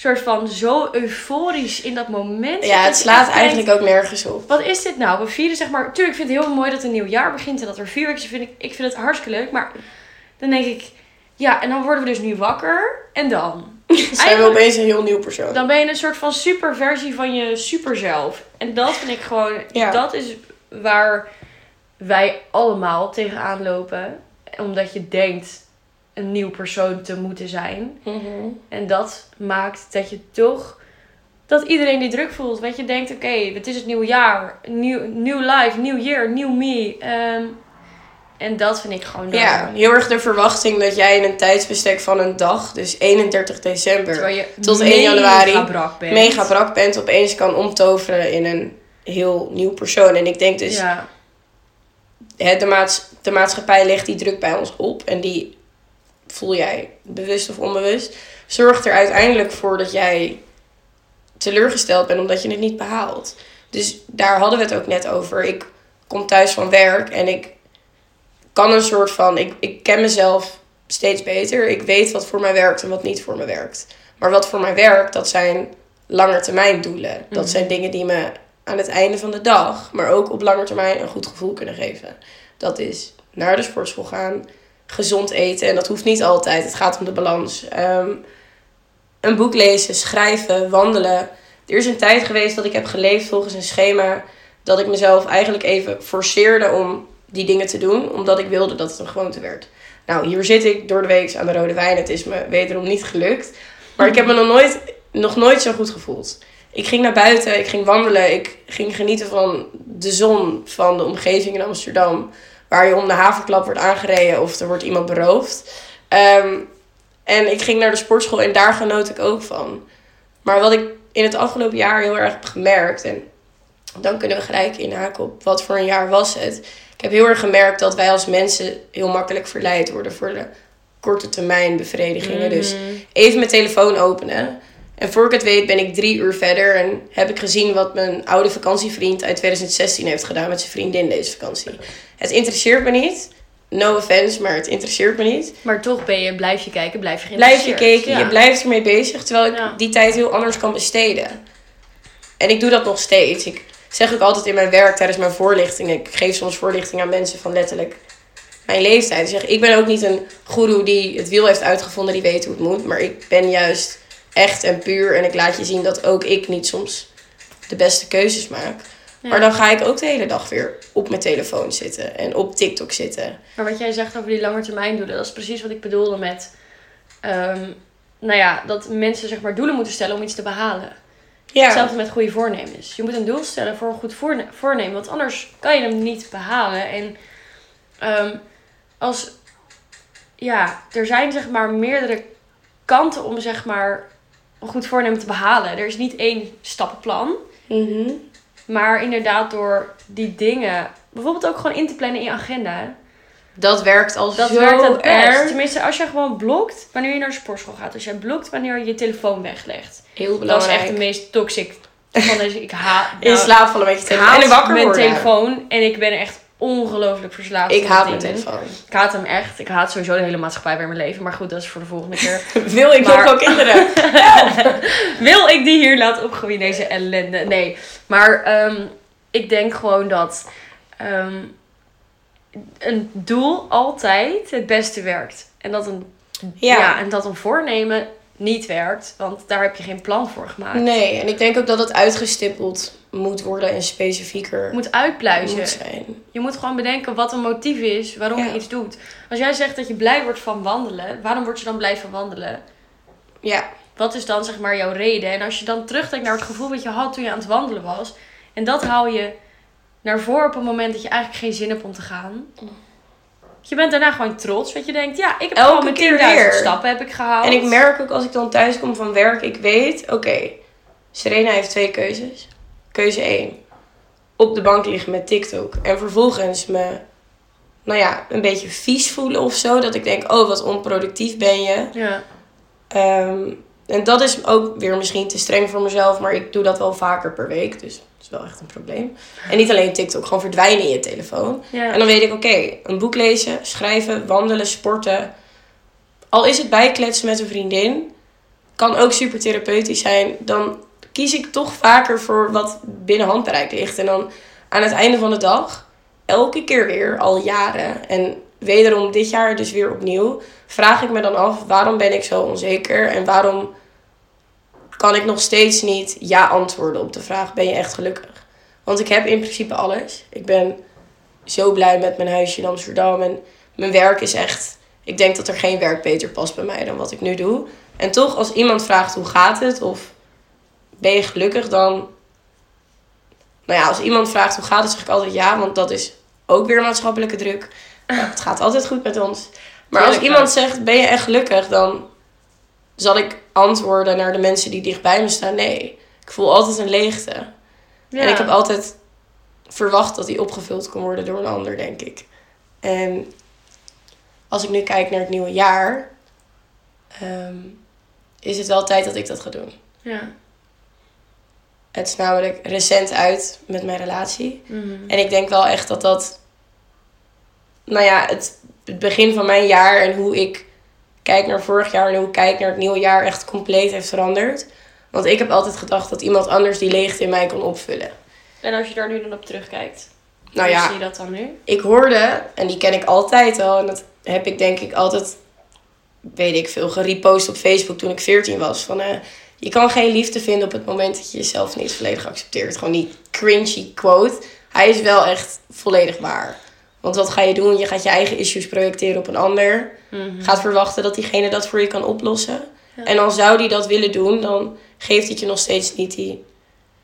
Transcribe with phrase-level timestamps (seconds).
[0.00, 4.48] soort van zo euforisch in dat moment Ja, het slaat denkt, eigenlijk ook nergens op.
[4.48, 5.24] wat is dit nou?
[5.24, 5.92] We vieren zeg maar...
[5.92, 8.30] Tuurlijk, ik vind het heel mooi dat een nieuw jaar begint en dat er vuurwerkjes
[8.30, 8.48] vind ik...
[8.58, 9.72] Ik vind het hartstikke leuk, maar
[10.38, 10.84] dan denk ik...
[11.34, 13.08] Ja, en dan worden we dus nu wakker.
[13.12, 13.82] En dan?
[14.12, 15.54] Zijn we opeens een heel nieuw persoon.
[15.54, 18.42] Dan ben je een soort van superversie van je superzelf.
[18.58, 19.52] En dat vind ik gewoon...
[19.72, 19.90] Ja.
[19.90, 20.24] Dat is
[20.68, 21.28] waar
[21.96, 24.20] wij allemaal tegenaan lopen.
[24.58, 25.68] Omdat je denkt
[26.14, 27.98] een nieuw persoon te moeten zijn.
[28.04, 28.18] Mhm.
[28.68, 30.78] En dat maakt dat je toch...
[31.46, 32.60] Dat iedereen die druk voelt.
[32.60, 34.58] Want je denkt, oké, het is het nieuwe jaar.
[34.68, 36.96] Nieuw, nieuw life, nieuw year, nieuw me.
[36.98, 37.44] Ehm,
[38.36, 39.30] en dat vind ik gewoon...
[39.30, 43.60] Ja, heel erg de verwachting dat jij in een tijdsbestek van een dag, dus 31
[43.60, 46.12] december, Tot 1 mega januari brak bent.
[46.12, 50.14] mega brak bent, opeens kan omtoveren in een heel nieuw persoon.
[50.14, 51.08] En ik denk dus, Ja,
[52.36, 55.58] hè, de, maats, de maatschappij legt die druk bij ons op en die
[56.30, 60.40] voel jij bewust of onbewust, zorgt er uiteindelijk voor dat jij
[61.38, 63.36] teleurgesteld bent omdat je het niet behaalt.
[63.70, 65.44] Dus daar hadden we het ook net over.
[65.44, 65.66] Ik
[66.06, 67.48] kom thuis van werk en ik
[68.52, 69.38] kan een soort van.
[69.38, 71.68] Ik, ik ken mezelf steeds beter.
[71.68, 73.86] Ik weet wat voor mij werkt en wat niet voor me werkt.
[74.18, 75.68] Maar wat voor mij werkt, dat zijn
[76.06, 77.26] langetermijn doelen.
[77.30, 77.50] Dat Mhm.
[77.52, 78.32] zijn dingen die me
[78.64, 81.74] aan het einde van de dag, maar ook op lange termijn een goed gevoel kunnen
[81.74, 82.16] geven.
[82.56, 84.44] Dat is naar de sportschool gaan,
[84.90, 85.68] gezond eten.
[85.68, 86.64] En dat hoeft niet altijd.
[86.64, 87.68] Het gaat om de balans.
[87.68, 88.10] Ehm,
[89.20, 91.28] een boek lezen, schrijven, wandelen.
[91.66, 94.24] Er is een tijd geweest dat ik heb geleefd volgens een schema.
[94.62, 98.12] Dat ik mezelf eigenlijk even forceerde om die dingen te doen.
[98.12, 99.68] Omdat ik wilde dat het een gewoonte werd.
[100.06, 101.96] Nou, hier zit ik door de week aan de rode wijn.
[101.96, 103.50] Het is me wederom niet gelukt.
[103.96, 104.78] Maar ik heb me nog nooit,
[105.10, 106.38] nog nooit zo goed gevoeld.
[106.72, 108.32] Ik ging naar buiten, ik ging wandelen.
[108.32, 112.30] Ik ging genieten van de zon, van de omgeving in Amsterdam.
[112.70, 115.72] Waar je om de havenklap wordt aangereden of er wordt iemand beroofd.
[116.08, 116.54] Ehm,
[117.24, 119.82] en ik ging naar de sportschool en daar genoot ik ook van.
[120.42, 120.80] Maar wat ik
[121.12, 123.04] in het afgelopen jaar heel erg heb gemerkt...
[123.04, 123.22] en
[123.98, 126.58] dan kunnen we gelijk inhaken op wat voor een jaar was het.
[126.94, 130.12] Ik heb heel erg gemerkt dat wij als mensen heel makkelijk verleid worden...
[130.12, 130.46] voor de
[131.00, 132.50] korte termijn bevredigingen.
[132.50, 132.80] Dus Mhm.
[133.12, 134.60] even mijn telefoon openen.
[135.00, 137.94] En voor ik het weet ben ik drie uur verder en heb ik gezien wat
[137.94, 141.70] mijn oude vakantievriend uit 2016 heeft gedaan met zijn vriendin deze vakantie.
[142.16, 143.28] Het interesseert me niet.
[143.68, 145.52] No offense, maar het interesseert me niet.
[145.62, 148.02] Maar toch ben je, blijf je kijken, blijf je Blijf je geïnteresseerd.
[148.02, 148.18] kijken, Ja.
[148.18, 149.74] je blijft ermee bezig, terwijl ik Ja.
[149.76, 151.42] die tijd heel anders kan besteden.
[152.36, 153.44] En ik doe dat nog steeds.
[153.46, 155.94] Ik zeg ook altijd in mijn werk tijdens mijn voorlichtingen.
[156.00, 157.96] Ik geef soms voorlichting aan mensen van letterlijk
[158.66, 159.30] mijn leeftijd.
[159.30, 162.44] Ik zeg, ik ben ook niet een goeroe die het wiel heeft uitgevonden, die weet
[162.44, 162.84] hoe het moet.
[162.86, 163.98] Maar ik ben juist
[164.32, 165.16] echt en puur.
[165.16, 167.12] En ik laat je zien dat ook ik niet soms
[167.68, 168.80] de beste keuzes maak.
[169.20, 169.28] Ja.
[169.28, 172.56] Maar dan ga ik ook de hele dag weer op mijn telefoon zitten en op
[172.56, 173.38] TikTok zitten.
[173.56, 176.56] Maar wat jij zegt over die langetermijndoelen, dat is precies wat ik bedoelde met...
[177.20, 177.70] ehm,
[178.18, 180.92] nou ja, dat mensen zeg maar doelen moeten stellen om iets te behalen.
[181.52, 182.96] Ja, Hetzelfde met goede voornemens.
[182.96, 186.02] Je moet een doel stellen voor een goed voorne- voornemen, want anders kan je hem
[186.02, 186.88] niet behalen.
[186.90, 187.16] En
[187.98, 188.36] ehm,
[188.98, 189.30] als,
[190.36, 192.24] ja, er zijn zeg maar meerdere
[192.84, 194.09] kanten om zeg maar
[194.60, 195.78] een goed voornemen te behalen.
[195.78, 197.34] Er is niet één stappenplan,
[197.66, 198.10] Mhm.
[198.64, 202.94] maar inderdaad door die dingen, bijvoorbeeld ook gewoon in te plannen in je agenda.
[203.54, 205.04] dat werkt al Dat zo werkt het best.
[205.04, 205.46] erg.
[205.46, 207.94] Tenminste, als je gewoon blokt wanneer je naar de sportschool gaat.
[207.94, 210.02] Als jij blokt wanneer je je telefoon weglegt.
[210.14, 210.80] Heel Dat is belangrijk.
[210.80, 211.74] echt de meest toxic
[212.12, 212.62] van deze.
[212.62, 213.06] Ik haat.
[213.20, 214.42] In slaap vallen met je ik telefoon.
[214.42, 215.02] En wakker mijn worden.
[215.04, 217.74] telefoon en ik ben echt ongelooflijk verslaafd.
[217.74, 218.60] Ik haat mijn telefoon.
[218.86, 219.58] Ik haat hem echt.
[219.58, 221.22] Ik haat sowieso de hele maatschappij bij mijn leven.
[221.22, 222.40] Maar goed, dat is voor de volgende keer.
[222.66, 223.86] Wil ik Maar- wel kinderen?
[225.30, 227.38] Wil ik die hier laten opgroeien, deze ellende?
[227.38, 227.76] Nee.
[228.06, 228.76] Maar ehm,
[229.30, 230.50] ik denk gewoon dat
[230.96, 231.34] ehm,
[232.78, 235.48] een doel altijd het beste werkt.
[235.58, 236.12] En dat een,
[236.54, 236.76] ja.
[236.78, 236.98] Ja.
[236.98, 238.06] en dat een voornemen
[238.40, 239.14] niet werkt.
[239.18, 240.78] Want daar heb je geen plan voor gemaakt.
[240.80, 245.58] Nee, en ik denk ook dat het uitgestippeld moet worden en specifieker moet uitpluizen.
[245.58, 246.04] moet zijn.
[246.30, 248.44] Je moet gewoon bedenken wat een motief is waarom Ja.
[248.44, 248.96] je iets doet.
[249.30, 252.10] Als jij zegt dat je blij wordt van wandelen, waarom word je dan blij van
[252.10, 252.62] wandelen?
[253.40, 255.30] Ja, Wat is dan zeg maar jouw reden?
[255.32, 257.46] En als je dan terugdenkt naar het gevoel wat je had toen je aan het
[257.46, 258.14] wandelen was,
[258.52, 259.32] en dat hou je
[260.00, 262.44] naar voren op een moment dat je eigenlijk geen zin hebt om te gaan.
[263.60, 266.18] Je bent daarna gewoon trots, want je denkt, ja, ik heb Elke gewoon mijn keer
[266.18, 266.52] 10.000 weer.
[266.52, 267.46] stappen heb ik gehaald.
[267.46, 270.50] en ik merk ook als ik dan thuis kom van werk, ik weet, oké,
[271.10, 272.48] Serena heeft twee keuzes.
[272.92, 273.58] Keuze 1,
[274.36, 276.98] op de bank liggen met TikTok en vervolgens me,
[277.84, 279.80] nou ja, een beetje vies voelen of zo.
[279.80, 281.88] Dat ik denk, oh, wat onproductief ben je.
[281.92, 282.22] Ja,
[282.88, 283.52] Ehm,
[283.86, 286.92] en dat is ook weer misschien te streng voor mezelf, maar ik doe dat wel
[286.92, 287.80] vaker per week.
[287.80, 289.16] Dus wel echt een probleem.
[289.50, 291.62] En niet alleen TikTok, gewoon verdwijnen in je telefoon.
[291.70, 291.92] ja.
[291.92, 295.34] En dan weet ik, oké, een boek lezen, schrijven, wandelen, sporten.
[296.28, 298.12] Al is het bijkletsen met een vriendin,
[298.76, 300.36] kan ook super therapeutisch zijn.
[300.38, 300.78] Dan
[301.12, 303.98] kies ik toch vaker voor wat binnen handbereik ligt.
[303.98, 304.30] En dan
[304.68, 305.86] aan het einde van de dag,
[306.24, 308.08] elke keer weer, al jaren.
[308.08, 312.24] En wederom dit jaar dus weer opnieuw, vraag ik me dan af, waarom ben ik
[312.24, 313.06] zo onzeker?
[313.06, 313.74] En waarom
[315.00, 318.46] kan ik nog steeds niet ja antwoorden op de vraag, ben je echt gelukkig?
[318.84, 320.24] Want ik heb in principe alles.
[320.28, 320.76] Ik ben
[321.44, 323.22] zo blij met mijn huisje in Amsterdam.
[323.22, 323.42] En
[323.74, 324.78] mijn werk is echt.
[325.04, 327.66] Ik denk dat er geen werk beter past bij mij dan wat ik nu doe.
[327.96, 330.00] En toch, als iemand vraagt hoe gaat het of
[330.98, 332.08] ben je gelukkig, dan.
[333.64, 336.12] Nou ja, als iemand vraagt hoe gaat het, zeg ik altijd ja, want dat is
[336.46, 337.68] ook weer maatschappelijke druk.
[338.06, 339.48] Nou, het gaat altijd goed met ons.
[339.88, 342.06] Maar als iemand zegt ben je echt gelukkig, dan
[342.96, 345.54] zal ik antwoorden naar de mensen die dichtbij me staan.
[345.54, 347.46] Nee, ik voel altijd een leegte.
[348.08, 348.20] ja.
[348.20, 348.96] En ik heb altijd
[349.68, 352.26] verwacht dat die opgevuld kon worden door een ander, denk ik.
[352.80, 353.32] En
[354.48, 356.10] als ik nu kijk naar het nieuwe jaar,
[357.20, 357.56] ehm,
[358.40, 359.72] is het wel tijd dat ik dat ga doen.
[360.02, 360.32] ja.
[361.90, 364.62] Het is namelijk recent uit met mijn relatie.
[364.66, 365.08] Mhm.
[365.08, 366.40] En ik denk wel echt dat dat,
[367.84, 370.66] nou ja, het, het begin van mijn jaar en hoe ik
[371.30, 374.08] kijk naar vorig jaar en hoe ik kijk naar het nieuwe jaar echt compleet heeft
[374.08, 374.66] veranderd.
[375.10, 378.10] Want ik heb altijd gedacht dat iemand anders die leegte in mij kon opvullen.
[378.60, 380.08] En als je daar nu dan op terugkijkt,
[380.52, 381.58] Nou hoe ja, zie je dat dan nu?
[381.64, 385.36] ik hoorde, en die ken ik altijd al, en dat heb ik denk ik altijd,
[386.20, 388.82] weet ik veel, gerepost op Facebook toen ik 14 was.
[388.82, 389.16] Van, eh,
[389.56, 392.76] je kan geen liefde vinden op het moment dat je jezelf niet volledig accepteert.
[392.76, 394.38] Gewoon die cringy quote.
[394.68, 396.58] Hij is wel echt volledig waar.
[397.00, 397.76] Want wat ga je doen?
[397.76, 399.90] Je gaat je eigen issues projecteren op een ander.
[400.08, 400.42] Mhm.
[400.42, 402.60] Gaat verwachten dat diegene dat voor je kan oplossen.
[402.94, 403.04] Ja.
[403.04, 406.44] En dan zou die dat willen doen, dan geeft het je nog steeds niet die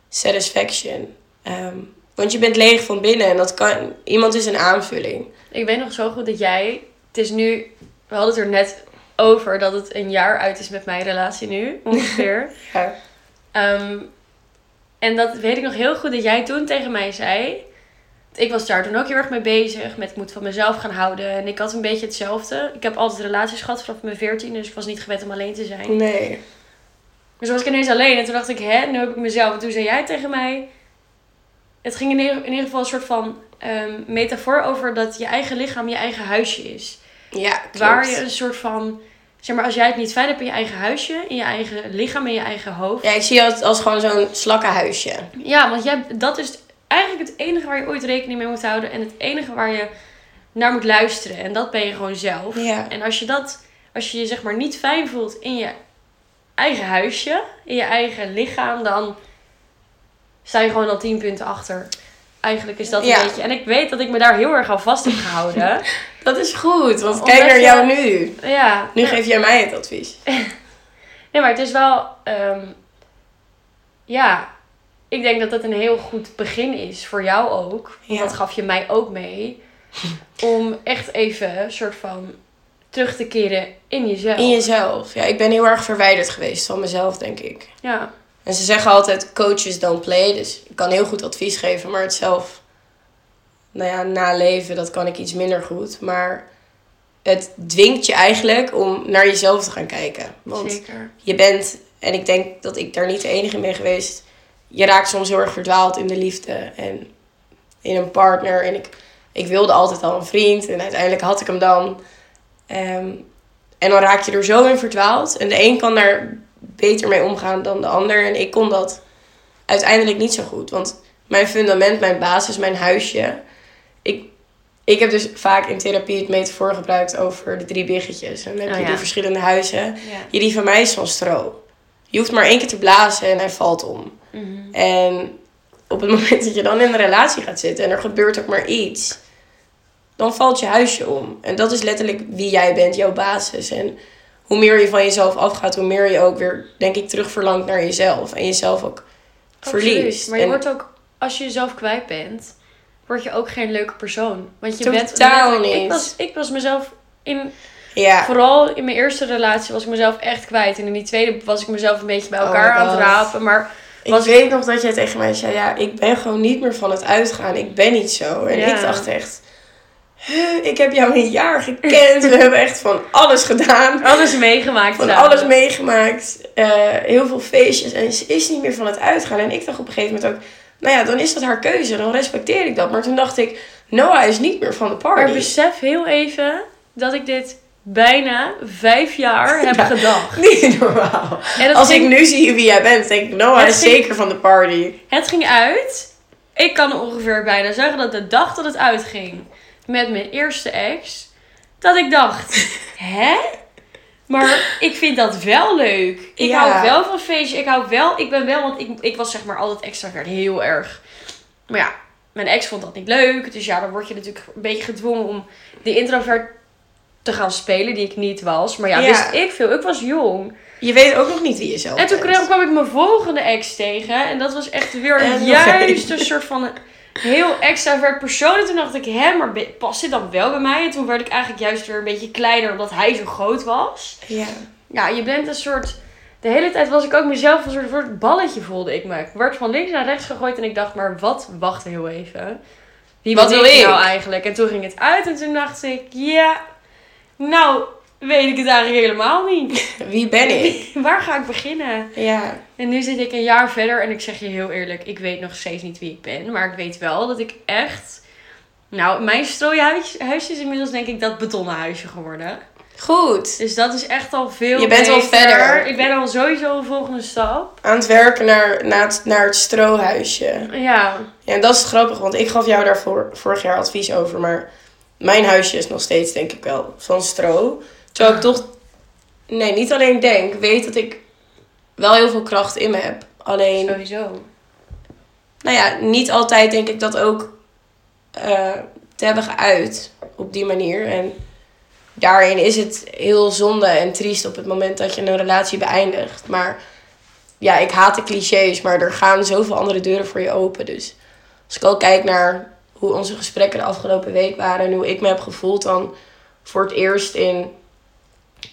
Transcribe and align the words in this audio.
satisfaction. 0.09 1.15
Ehm, 1.43 1.77
want 2.15 2.33
je 2.33 2.39
bent 2.39 2.57
leeg 2.57 2.85
van 2.85 3.01
binnen 3.01 3.27
en 3.27 3.37
dat 3.37 3.55
kan, 3.55 3.93
iemand 4.05 4.35
is 4.35 4.47
een 4.47 4.59
aanvulling. 4.59 5.27
Ik 5.51 5.67
weet 5.67 5.79
nog 5.79 5.93
zo 5.93 6.11
goed 6.11 6.27
dat 6.27 6.39
jij. 6.39 6.83
Het 7.09 7.19
is 7.19 7.31
nu. 7.31 7.67
We 8.09 8.15
hadden 8.15 8.35
het 8.35 8.45
er 8.45 8.51
net 8.51 8.85
over 9.17 9.59
dat 9.59 9.73
het 9.73 9.95
een 9.95 10.11
jaar 10.11 10.39
uit 10.39 10.59
is 10.59 10.69
met 10.69 10.85
mijn 10.85 11.03
relatie 11.03 11.49
nu, 11.49 11.81
ongeveer. 11.85 12.51
Ja. 12.73 12.95
Ehm, 13.53 13.99
en 14.99 15.17
dat 15.17 15.37
weet 15.37 15.57
ik 15.57 15.63
nog 15.63 15.75
heel 15.75 15.97
goed 15.97 16.13
dat 16.13 16.23
jij 16.23 16.45
toen 16.45 16.67
tegen 16.67 16.93
mij 16.93 17.13
zei. 17.13 17.65
Ik 18.37 18.51
was 18.51 18.67
daar 18.67 18.83
toen 18.83 18.97
ook 18.97 19.09
heel 19.09 19.17
erg 19.17 19.31
mee 19.31 19.41
bezig. 19.41 19.97
Met 19.97 20.11
ik 20.11 20.17
moet 20.17 20.33
van 20.33 20.43
mezelf 20.43 20.77
gaan 20.77 20.91
houden. 20.91 21.31
En 21.31 21.47
ik 21.47 21.59
had 21.59 21.73
een 21.73 21.81
beetje 21.81 22.07
hetzelfde. 22.07 22.71
Ik 22.75 22.83
heb 22.83 22.97
altijd 22.97 23.21
relaties 23.21 23.63
gehad 23.63 23.85
vanaf 23.85 24.03
mijn 24.03 24.17
14, 24.17 24.53
dus 24.53 24.69
ik 24.69 24.75
was 24.75 24.87
niet 24.87 25.03
gewend 25.03 25.23
om 25.23 25.31
alleen 25.31 25.55
te 25.55 25.65
zijn. 25.65 25.97
Nee. 25.97 26.41
Dus 27.39 27.49
was 27.49 27.61
ik 27.61 27.67
ineens 27.67 27.89
alleen. 27.89 28.19
En 28.19 28.25
toen 28.25 28.35
dacht 28.35 28.49
ik, 28.49 28.59
hè, 28.59 28.87
nu 28.87 28.99
heb 28.99 29.09
ik 29.09 29.17
mezelf. 29.17 29.53
En 29.53 29.59
toen 29.59 29.71
zei 29.71 29.85
jij 29.85 30.07
tegen 30.07 30.31
mij. 30.31 30.69
Het 31.83 31.97
ging 31.97 32.11
in 32.11 32.19
ieder, 32.19 32.37
in 32.37 32.51
ieder 32.51 32.65
geval 32.65 32.81
een 32.81 32.87
soort 32.87 33.05
van 33.05 33.39
ehm, 33.59 33.93
metafoor 34.07 34.61
over 34.61 34.95
dat 34.95 35.19
je 35.19 35.25
eigen 35.25 35.57
lichaam 35.57 35.89
je 35.89 35.95
eigen 35.95 36.25
huisje 36.25 36.75
is. 36.75 36.99
Ja, 37.31 37.57
klopt. 37.57 37.79
Waar 37.79 38.11
je 38.11 38.21
een 38.21 38.31
soort 38.31 38.57
van. 38.57 39.01
Zeg 39.41 39.57
maar, 39.57 39.65
als 39.65 39.75
jij 39.75 39.87
het 39.87 39.97
niet 39.97 40.13
fijn 40.13 40.27
hebt 40.27 40.41
in 40.41 40.47
je 40.47 40.53
eigen 40.53 40.77
huisje, 40.77 41.25
in 41.29 41.37
je 41.37 41.43
eigen 41.43 41.91
lichaam, 41.91 42.27
in 42.27 42.35
je 42.35 42.41
eigen 42.41 42.73
hoofd. 42.73 43.05
Ja, 43.05 43.11
ik 43.11 43.23
zie 43.23 43.41
het 43.41 43.63
als 43.63 43.81
gewoon 43.81 44.01
zo'n 44.01 44.29
slakkenhuisje. 44.33 45.13
Ja, 45.43 45.71
want 45.71 45.85
jij, 45.85 46.05
dat 46.15 46.39
is 46.39 46.59
eigenlijk 46.97 47.29
het 47.29 47.39
enige 47.39 47.67
waar 47.67 47.81
je 47.81 47.87
ooit 47.87 48.05
rekening 48.05 48.39
mee 48.39 48.49
moet 48.49 48.63
houden. 48.63 48.91
En 48.91 49.01
het 49.01 49.13
enige 49.19 49.55
waar 49.55 49.71
je 49.71 49.89
naar 50.53 50.73
moet 50.73 50.85
luisteren. 50.85 51.37
En 51.39 51.53
dat 51.53 51.71
ben 51.71 51.87
je 51.87 51.93
gewoon 51.95 52.17
zelf. 52.17 52.57
Ja. 52.59 52.89
En 52.89 53.03
als 53.03 53.19
je 53.19 53.25
dat, 53.25 53.65
als 53.95 54.11
je 54.13 54.19
je 54.19 54.27
zeg 54.27 54.43
maar 54.43 54.57
niet 54.57 54.77
fijn 54.79 55.09
voelt 55.09 55.35
in 55.41 55.57
je 55.57 55.69
eigen 56.55 56.87
huisje, 56.87 57.43
in 57.65 57.75
je 57.77 57.83
eigen 57.83 58.33
lichaam, 58.33 58.83
dan 58.83 59.17
sta 60.43 60.61
je 60.61 60.69
gewoon 60.71 60.89
al 60.89 60.99
tien 60.99 61.19
punten 61.19 61.47
achter. 61.47 61.89
Eigenlijk 62.41 62.79
is 62.79 62.91
dat 62.91 63.03
een 63.03 63.09
Ja. 63.09 63.23
beetje. 63.23 63.43
En 63.43 63.51
ik 63.51 63.65
weet 63.65 63.91
dat 63.91 64.01
ik 64.01 64.09
me 64.09 64.19
daar 64.19 64.37
heel 64.37 64.53
erg 64.55 64.71
aan 64.71 64.81
vast 64.83 65.05
heb 65.05 65.15
gehouden. 65.15 65.81
Dat 66.23 66.37
is 66.37 66.53
goed, 66.53 67.01
want 67.01 67.23
kijk 67.23 67.41
naar 67.47 67.55
je- 67.57 67.61
jou 67.63 67.87
nu. 67.87 68.35
ja. 68.43 68.91
Nu 68.95 69.03
ja. 69.03 69.09
geef 69.09 69.27
jij 69.27 69.39
mij 69.39 69.61
het 69.61 69.75
advies. 69.75 70.17
Nee, 71.33 71.45
maar 71.45 71.51
het 71.51 71.59
is 71.67 71.73
wel. 71.73 72.09
ehm, 72.25 72.61
ja, 74.05 74.49
ik 75.09 75.23
denk 75.23 75.41
dat 75.41 75.51
dat 75.51 75.65
een 75.65 75.73
heel 75.73 75.99
goed 75.99 76.37
begin 76.37 76.75
is 76.75 77.07
voor 77.07 77.23
jou 77.23 77.51
ook. 77.51 77.99
Ja. 78.03 78.21
Dat 78.21 78.33
gaf 78.33 78.53
je 78.53 78.63
mij 78.63 78.91
ook 78.91 79.11
mee. 79.11 79.63
Om 80.43 80.77
echt 80.83 81.15
even 81.15 81.63
een 81.63 81.73
soort 81.73 81.95
van 81.95 82.35
terug 82.91 83.17
te 83.17 83.27
keren 83.27 83.67
in 83.89 84.09
jezelf. 84.09 84.39
In 84.39 84.51
jezelf. 84.51 85.15
Ja, 85.15 85.25
ik 85.25 85.39
ben 85.39 85.51
heel 85.51 85.67
erg 85.67 85.85
verwijderd 85.85 86.29
geweest 86.29 86.67
van 86.67 86.81
mezelf, 86.81 87.19
denk 87.19 87.41
ik. 87.41 87.69
Ja, 87.83 88.13
En 88.43 88.55
ze 88.55 88.65
zeggen 88.65 88.91
altijd, 88.91 89.33
coaches 89.33 89.79
don't 89.79 90.01
play. 90.01 90.33
Dus 90.35 90.63
ik 90.69 90.77
kan 90.77 90.91
heel 90.91 91.05
goed 91.05 91.23
advies 91.23 91.57
geven, 91.57 91.91
maar 91.91 92.03
het 92.03 92.15
zelf, 92.15 92.63
nou 93.71 93.91
ja, 93.91 94.03
naleven, 94.03 94.77
dat 94.77 94.91
kan 94.91 95.07
ik 95.07 95.19
iets 95.19 95.35
minder 95.35 95.63
goed. 95.63 96.01
Maar 96.01 96.49
het 97.23 97.51
dwingt 97.67 98.07
je 98.07 98.13
eigenlijk 98.13 98.75
om 98.75 99.03
naar 99.07 99.27
jezelf 99.27 99.65
te 99.65 99.71
gaan 99.71 99.87
kijken. 99.87 100.35
Want 100.43 100.73
zeker. 100.73 101.11
je 101.17 101.35
bent, 101.35 101.79
en 101.99 102.15
ik 102.15 102.27
denk 102.27 102.63
dat 102.63 102.77
ik 102.77 102.95
daar 102.95 103.07
niet 103.07 103.23
de 103.23 103.29
enige 103.29 103.57
in 103.57 103.63
ben 103.63 103.75
geweest, 103.75 104.25
je 104.69 104.85
raakt 104.85 105.09
soms 105.09 105.29
heel 105.29 105.39
erg 105.41 105.53
verdwaald 105.53 105.97
in 105.97 106.07
de 106.07 106.17
liefde 106.17 106.53
en 106.77 107.07
in 107.81 107.97
een 107.97 108.11
partner. 108.11 108.65
En 108.65 108.75
ik, 108.75 108.89
ik 109.33 109.47
wilde 109.47 109.73
altijd 109.73 110.03
al 110.03 110.17
een 110.17 110.27
vriend 110.27 110.69
en 110.69 110.81
uiteindelijk 110.81 111.21
had 111.23 111.41
ik 111.41 111.47
hem 111.47 111.59
dan. 111.59 112.01
Ehm, 112.67 113.11
en 113.79 113.91
dan 113.91 114.01
raak 114.01 114.23
je 114.23 114.33
er 114.33 114.45
zo 114.45 114.67
in 114.67 114.79
verdwaald. 114.79 115.37
En 115.37 115.49
de 115.49 115.63
een 115.63 115.79
kan 115.79 115.95
daar 115.95 116.39
beter 116.59 117.09
mee 117.09 117.23
omgaan 117.23 117.63
dan 117.63 117.81
de 117.81 117.87
ander. 117.87 118.27
En 118.27 118.41
ik 118.41 118.51
kon 118.51 118.69
dat 118.69 119.03
uiteindelijk 119.65 120.19
niet 120.19 120.35
zo 120.35 120.43
goed. 120.43 120.71
Want 120.71 121.01
mijn 121.27 121.49
fundament, 121.49 122.01
mijn 122.01 122.19
basis, 122.19 122.59
mijn 122.59 122.77
huisje. 122.77 123.41
Ik, 124.03 124.25
ik 124.85 124.99
heb 124.99 125.11
dus 125.11 125.29
vaak 125.35 125.69
in 125.69 125.79
therapie 125.79 126.19
het 126.19 126.29
metafoor 126.29 126.75
gebruikt 126.75 127.17
over 127.17 127.59
de 127.59 127.65
drie 127.65 127.85
biggetjes. 127.85 128.45
En 128.45 128.57
dan 128.57 128.61
heb 128.61 128.71
Oh, 128.71 128.77
je 128.77 128.83
ja. 128.83 128.89
die 128.89 128.99
verschillende 128.99 129.39
huizen. 129.39 129.85
Ja, 129.85 130.39
die 130.39 130.55
van 130.55 130.65
mij 130.65 130.81
is 130.81 130.93
van 130.93 131.07
stro. 131.07 131.65
Je 132.11 132.19
hoeft 132.19 132.33
maar 132.33 132.45
één 132.45 132.59
keer 132.59 132.69
te 132.69 132.79
blazen 132.79 133.31
en 133.31 133.39
hij 133.39 133.51
valt 133.51 133.85
om. 133.85 134.19
Mhm. 134.31 134.73
En 134.75 135.39
op 135.89 136.01
het 136.01 136.11
moment 136.21 136.45
dat 136.45 136.55
je 136.55 136.63
dan 136.63 136.81
in 136.81 136.89
een 136.89 136.97
relatie 136.97 137.43
gaat 137.43 137.61
zitten 137.61 137.85
en 137.85 137.91
er 137.91 137.99
gebeurt 137.99 138.39
ook 138.39 138.47
maar 138.47 138.67
iets, 138.67 139.19
dan 140.17 140.35
valt 140.35 140.59
je 140.61 140.67
huisje 140.67 141.07
om. 141.09 141.39
En 141.41 141.57
dat 141.57 141.73
is 141.73 141.83
letterlijk 141.83 142.21
wie 142.29 142.51
jij 142.51 142.75
bent, 142.75 142.97
jouw 142.97 143.13
basis. 143.13 143.71
En 143.71 143.99
hoe 144.43 144.59
meer 144.59 144.81
je 144.81 144.89
van 144.89 145.03
jezelf 145.05 145.37
afgaat, 145.37 145.75
hoe 145.75 145.85
meer 145.87 146.11
je 146.11 146.21
ook 146.21 146.39
weer, 146.39 146.67
denk 146.79 146.97
ik, 146.97 147.09
terug 147.09 147.31
verlangt 147.31 147.67
naar 147.67 147.81
jezelf. 147.85 148.33
En 148.33 148.45
jezelf 148.45 148.83
ook 148.85 149.05
Absoluut. 149.61 149.93
verliest. 149.93 150.29
Maar 150.29 150.37
je 150.39 150.43
En- 150.45 150.51
wordt 150.51 150.69
ook, 150.69 150.93
als 151.19 151.39
je 151.39 151.45
jezelf 151.45 151.75
kwijt 151.75 152.07
bent, 152.07 152.55
word 153.07 153.23
je 153.23 153.33
ook 153.33 153.49
geen 153.51 153.71
leuke 153.73 153.93
persoon. 153.95 154.49
Want 154.59 154.79
je 154.79 154.85
Totaal 154.85 155.01
bent 155.01 155.19
letterlijk- 155.19 155.73
Ik 155.75 155.81
niet. 155.81 155.91
was, 155.91 156.15
ik 156.17 156.35
was 156.35 156.51
mezelf 156.51 156.93
in, 157.23 157.53
ja, 158.03 158.25
vooral 158.25 158.75
in 158.75 158.85
mijn 158.85 158.97
eerste 158.97 159.27
relatie 159.27 159.73
was 159.73 159.83
ik 159.83 159.89
mezelf 159.89 160.17
echt 160.19 160.45
kwijt. 160.47 160.79
En 160.79 160.87
in 160.87 160.93
die 160.93 161.03
tweede 161.03 161.37
was 161.45 161.63
ik 161.63 161.69
mezelf 161.69 162.01
een 162.01 162.07
beetje 162.07 162.29
bij 162.31 162.41
Oh 162.41 162.47
elkaar 162.47 162.71
aan 162.73 162.89
het 162.89 162.99
rapen. 162.99 163.43
Maar 163.43 163.71
ik 164.03 164.15
weet 164.15 164.51
nog 164.51 164.65
dat 164.65 164.83
jij 164.83 164.93
tegen 164.93 165.19
mij 165.19 165.35
zei, 165.35 165.53
ja, 165.53 165.75
ik 165.75 165.95
ben 165.95 166.17
gewoon 166.17 166.41
niet 166.41 166.61
meer 166.61 166.75
van 166.75 166.91
het 166.91 167.05
uitgaan. 167.05 167.55
Ik 167.57 167.75
ben 167.75 167.93
niet 167.93 168.13
zo. 168.13 168.45
En 168.45 168.59
Ja. 168.59 168.67
ik 168.75 168.81
dacht 168.81 169.07
echt, 169.07 169.41
"Huh, 170.17 170.65
ik 170.65 170.79
heb 170.79 170.93
jou 170.93 171.15
een 171.15 171.31
jaar 171.31 171.63
gekend. 171.63 172.23
We 172.29 172.37
hebben 172.43 172.59
echt 172.59 172.79
van 172.79 173.01
alles 173.11 173.43
gedaan. 173.45 174.05
alles 174.05 174.37
meegemaakt. 174.37 174.97
Van 174.97 175.11
alles 175.11 175.45
meegemaakt. 175.45 176.39
eh, 176.55 176.69
heel 177.03 177.27
veel 177.27 177.41
feestjes. 177.41 177.93
En 177.93 178.13
ze 178.13 178.25
is 178.27 178.49
niet 178.49 178.63
meer 178.63 178.75
van 178.75 178.87
het 178.87 178.99
uitgaan. 179.01 179.39
En 179.39 179.51
ik 179.51 179.67
dacht 179.67 179.79
op 179.79 179.87
een 179.87 179.93
gegeven 179.93 180.15
moment 180.15 180.35
ook... 180.35 180.41
Nou 180.81 180.97
ja, 180.97 181.05
dan 181.05 181.19
is 181.19 181.35
dat 181.35 181.43
haar 181.43 181.59
keuze. 181.59 181.97
Dan 181.97 182.13
respecteer 182.13 182.67
ik 182.67 182.77
dat. 182.77 182.91
Maar 182.91 183.03
toen 183.03 183.17
dacht 183.17 183.37
ik... 183.39 183.59
Noah 183.89 184.27
is 184.29 184.39
niet 184.39 184.61
meer 184.61 184.75
van 184.75 184.89
de 184.89 184.97
Maar 185.03 185.15
party. 185.15 185.33
besef 185.33 185.79
heel 185.81 186.07
even 186.07 186.61
dat 186.93 187.13
ik 187.13 187.27
dit 187.27 187.57
bijna 187.89 188.53
vijf 188.63 189.15
jaar 189.17 189.61
heb 189.61 189.75
Ja. 189.75 189.85
gedacht. 189.85 190.37
Niet 190.63 190.81
normaal. 190.81 191.39
Als 191.75 191.89
ging, 191.89 192.03
ik 192.03 192.09
nu 192.09 192.25
zie 192.25 192.53
wie 192.55 192.65
jij 192.65 192.83
bent, 192.83 193.09
denk 193.09 193.31
ik... 193.31 193.37
Noah 193.37 193.69
is 193.69 193.79
ging- 193.81 193.93
zeker 193.93 194.15
van 194.15 194.29
de 194.29 194.35
party. 194.37 194.93
Het 195.09 195.29
ging 195.29 195.47
uit. 195.47 196.15
Ik 196.55 196.75
kan 196.75 197.01
ongeveer 197.01 197.45
bijna 197.45 197.73
zeggen 197.73 197.99
dat 197.99 198.13
de 198.13 198.27
dag 198.27 198.55
dat 198.55 198.65
het 198.65 198.77
uitging 198.77 199.45
met 199.87 200.11
mijn 200.11 200.31
eerste 200.31 200.71
ex, 200.71 201.29
dat 201.79 201.97
ik 201.97 202.11
dacht, 202.11 202.69
hè? 203.17 203.37
Maar 204.27 204.77
ik 204.81 204.95
vind 204.97 205.17
dat 205.17 205.43
wel 205.43 205.77
leuk. 205.77 206.21
Ik 206.35 206.49
Ja. 206.49 206.69
hou 206.69 206.83
wel 206.83 207.05
van 207.05 207.19
feestjes. 207.19 207.61
Ik 207.61 207.67
hou 207.67 207.89
wel, 207.89 208.21
ik 208.21 208.31
ben 208.31 208.47
wel, 208.47 208.63
want 208.63 208.81
ik, 208.81 208.89
ik 209.01 209.17
was 209.17 209.31
zeg 209.31 209.45
maar 209.45 209.57
altijd 209.59 209.81
extravert, 209.81 210.27
heel 210.27 210.65
erg. 210.65 211.01
Maar 211.69 211.81
ja, 211.81 211.93
mijn 212.33 212.47
ex 212.47 212.67
vond 212.67 212.83
dat 212.83 212.95
niet 212.95 213.09
leuk. 213.09 213.53
Dus 213.53 213.65
ja, 213.67 213.81
dan 213.81 213.91
word 213.91 214.09
je 214.09 214.15
natuurlijk 214.15 214.45
een 214.55 214.63
beetje 214.63 214.83
gedwongen 214.83 215.27
om 215.27 215.47
de 215.83 215.97
introvert 215.99 216.51
te 217.27 217.33
gaan 217.33 217.53
spelen, 217.53 217.95
die 217.95 218.05
ik 218.05 218.17
niet 218.17 218.43
was. 218.43 218.77
Maar 218.77 218.89
ja, 218.89 218.99
Ja. 218.99 219.07
wist 219.09 219.33
ik 219.33 219.51
veel. 219.51 219.73
Ik 219.73 219.83
was 219.83 220.01
jong. 220.01 220.53
Je 220.81 220.93
weet 220.93 221.15
ook 221.15 221.29
nog 221.29 221.43
niet 221.43 221.59
wie 221.59 221.71
je 221.71 221.79
zelf 221.79 221.99
En 221.99 222.07
toen 222.07 222.21
bent. 222.21 222.47
kwam, 222.47 222.61
ik 222.61 222.71
mijn 222.71 222.87
volgende 222.87 223.41
ex 223.41 223.77
tegen. 223.77 224.27
En 224.29 224.39
dat 224.39 224.53
was 224.55 224.71
echt 224.71 225.01
weer 225.01 225.17
En 225.17 225.45
juist 225.45 226.11
een 226.11 226.19
soort 226.19 226.45
van 226.45 226.63
een 226.63 226.71
heel 227.21 227.59
extravert 227.61 228.19
persoon. 228.19 228.59
En 228.59 228.65
toen 228.67 228.77
dacht 228.77 228.95
ik, 228.95 229.05
hè, 229.05 229.37
maar 229.37 229.53
past 229.79 230.01
dit 230.01 230.11
dan 230.11 230.31
wel 230.31 230.51
bij 230.51 230.61
mij? 230.61 230.85
En 230.85 230.91
toen 230.91 231.07
werd 231.07 231.21
ik 231.21 231.29
eigenlijk 231.29 231.63
juist 231.63 231.87
weer 231.87 231.99
een 231.99 232.05
beetje 232.05 232.31
kleiner, 232.31 232.71
omdat 232.71 232.91
hij 232.91 233.15
zo 233.15 233.25
groot 233.25 233.65
was. 233.65 234.19
Ja. 234.27 234.47
Ja, 234.87 235.09
je 235.09 235.23
bent 235.23 235.49
een 235.49 235.55
soort... 235.55 235.95
De 236.41 236.49
hele 236.49 236.71
tijd 236.71 236.89
was 236.89 237.05
ik 237.05 237.15
ook 237.15 237.25
mezelf 237.25 237.65
een 237.65 237.71
soort, 237.71 237.89
soort 237.91 238.19
balletje, 238.19 238.61
voelde 238.61 238.95
ik 238.95 239.05
me. 239.05 239.19
Ik 239.19 239.29
werd 239.35 239.57
van 239.57 239.71
links 239.71 239.91
naar 239.91 240.05
rechts 240.05 240.25
gegooid 240.27 240.57
en 240.57 240.65
ik 240.65 240.75
dacht, 240.75 240.95
maar 240.95 241.19
wat? 241.19 241.49
Wacht 241.59 241.85
heel 241.85 242.09
even. 242.09 242.61
Wie 243.23 243.35
Wat 243.35 243.49
ben 243.49 243.61
wil 243.63 243.71
ik? 243.73 243.87
nou 243.87 244.03
eigenlijk? 244.03 244.45
En 244.45 244.55
toen 244.55 244.69
ging 244.69 244.83
het 244.85 244.95
uit 244.99 245.27
en 245.27 245.37
toen 245.37 245.53
dacht 245.53 245.83
ik, 245.83 246.01
ja, 246.11 246.61
nou 247.37 247.83
weet 248.19 248.49
ik 248.49 248.57
het 248.57 248.67
eigenlijk 248.67 249.05
helemaal 249.05 249.45
niet. 249.47 249.95
Wie 250.09 250.29
ben 250.29 250.65
ik? 250.65 250.91
Waar 250.95 251.21
ga 251.21 251.37
ik 251.41 251.47
beginnen? 251.47 252.11
Ja. 252.15 252.61
En 252.77 252.89
nu 252.89 253.03
zit 253.03 253.19
ik 253.19 253.33
een 253.33 253.43
jaar 253.43 253.71
verder 253.71 254.03
en 254.03 254.11
ik 254.11 254.21
zeg 254.21 254.39
je 254.39 254.47
heel 254.47 254.71
eerlijk, 254.71 255.03
ik 255.05 255.19
weet 255.19 255.41
nog 255.41 255.55
steeds 255.55 255.83
niet 255.83 255.99
wie 255.99 256.11
ik 256.11 256.23
ben. 256.23 256.53
Maar 256.53 256.67
ik 256.71 256.77
weet 256.77 256.99
wel 256.99 257.27
dat 257.27 257.39
ik 257.39 257.55
echt... 257.65 258.25
Nou, 258.89 259.23
mijn 259.23 259.45
strooihuisje 259.45 260.25
huisje 260.25 260.53
is 260.53 260.59
inmiddels 260.59 260.91
denk 260.91 261.07
ik 261.07 261.21
dat 261.21 261.39
betonnen 261.39 261.75
huisje 261.75 262.09
geworden. 262.09 262.59
Goed. 262.99 263.59
Dus 263.59 263.75
dat 263.75 263.95
is 263.95 264.07
echt 264.07 264.33
al 264.33 264.51
veel 264.51 264.81
Je 264.81 264.87
bent 264.87 265.09
al 265.09 265.21
verder. 265.21 265.87
Ik 265.87 265.97
ben 265.97 266.17
al 266.19 266.27
sowieso 266.29 266.79
een 266.79 266.85
volgende 266.85 267.23
stap. 267.23 267.79
Aan 267.83 267.97
het 267.97 268.07
werken 268.07 268.45
naar, 268.45 268.87
naar, 268.87 269.03
het, 269.03 269.21
naar 269.25 269.45
het 269.45 269.57
strohuisje. 269.57 270.67
Ja, 270.71 270.77
Ja, 270.79 271.17
en 271.45 271.61
dat 271.61 271.75
is 271.75 271.85
grappig, 271.85 272.19
want 272.19 272.35
ik 272.35 272.49
gaf 272.49 272.67
jou 272.67 272.85
daar 272.85 272.99
vor- 272.99 273.31
vorig 273.33 273.63
jaar 273.63 273.77
advies 273.77 274.13
over. 274.13 274.41
Maar 274.41 274.71
mijn 275.17 275.45
huisje 275.45 275.77
is 275.77 275.89
nog 275.89 276.01
steeds, 276.01 276.33
denk 276.33 276.53
ik 276.53 276.65
wel, 276.65 276.95
van 276.97 277.23
stro. 277.23 277.83
Terwijl 278.13 278.37
ik 278.37 278.43
toch, 278.43 278.67
nee, 279.47 279.73
niet 279.73 279.93
alleen 279.93 280.21
denk, 280.21 280.55
weet 280.55 280.85
dat 280.85 280.95
ik 280.95 281.19
wel 281.95 282.15
heel 282.15 282.31
veel 282.31 282.43
kracht 282.43 282.77
in 282.77 282.91
me 282.91 282.97
heb. 282.97 283.25
Alleen, 283.37 283.89
sowieso. 283.89 284.43
nou 285.61 285.77
ja, 285.77 285.99
niet 286.01 286.31
altijd 286.31 286.71
denk 286.71 286.89
ik 286.89 287.01
dat 287.01 287.17
ook 287.17 287.53
eh, 288.31 288.73
te 289.15 289.25
hebben 289.25 289.43
geuit 289.43 290.11
op 290.37 290.53
die 290.53 290.65
manier. 290.65 291.07
En 291.07 291.33
daarin 292.15 292.59
is 292.59 292.77
het 292.77 293.05
heel 293.11 293.51
zonde 293.51 293.87
en 293.87 294.13
triest 294.13 294.47
op 294.47 294.57
het 294.57 294.67
moment 294.67 294.99
dat 294.99 295.15
je 295.15 295.21
een 295.21 295.37
relatie 295.37 295.79
beëindigt. 295.79 296.47
Maar 296.47 296.83
ja, 297.59 297.79
ik 297.79 297.91
haat 297.91 298.15
de 298.15 298.23
clichés, 298.23 298.81
maar 298.81 299.01
er 299.01 299.13
gaan 299.13 299.45
zoveel 299.45 299.77
andere 299.77 300.01
deuren 300.01 300.27
voor 300.27 300.41
je 300.41 300.51
open. 300.51 300.87
Dus 300.87 301.15
als 301.67 301.77
ik 301.77 301.85
ook 301.85 302.01
kijk 302.01 302.25
naar 302.25 302.76
hoe 303.07 303.17
onze 303.17 303.37
gesprekken 303.37 303.79
de 303.79 303.85
afgelopen 303.85 304.33
week 304.33 304.57
waren 304.57 304.87
en 304.87 304.93
hoe 304.93 305.09
ik 305.11 305.21
me 305.21 305.29
heb 305.29 305.41
gevoeld, 305.41 305.83
dan 305.83 306.15
voor 306.63 306.83
het 306.83 306.93
eerst 306.93 307.35
in 307.35 307.71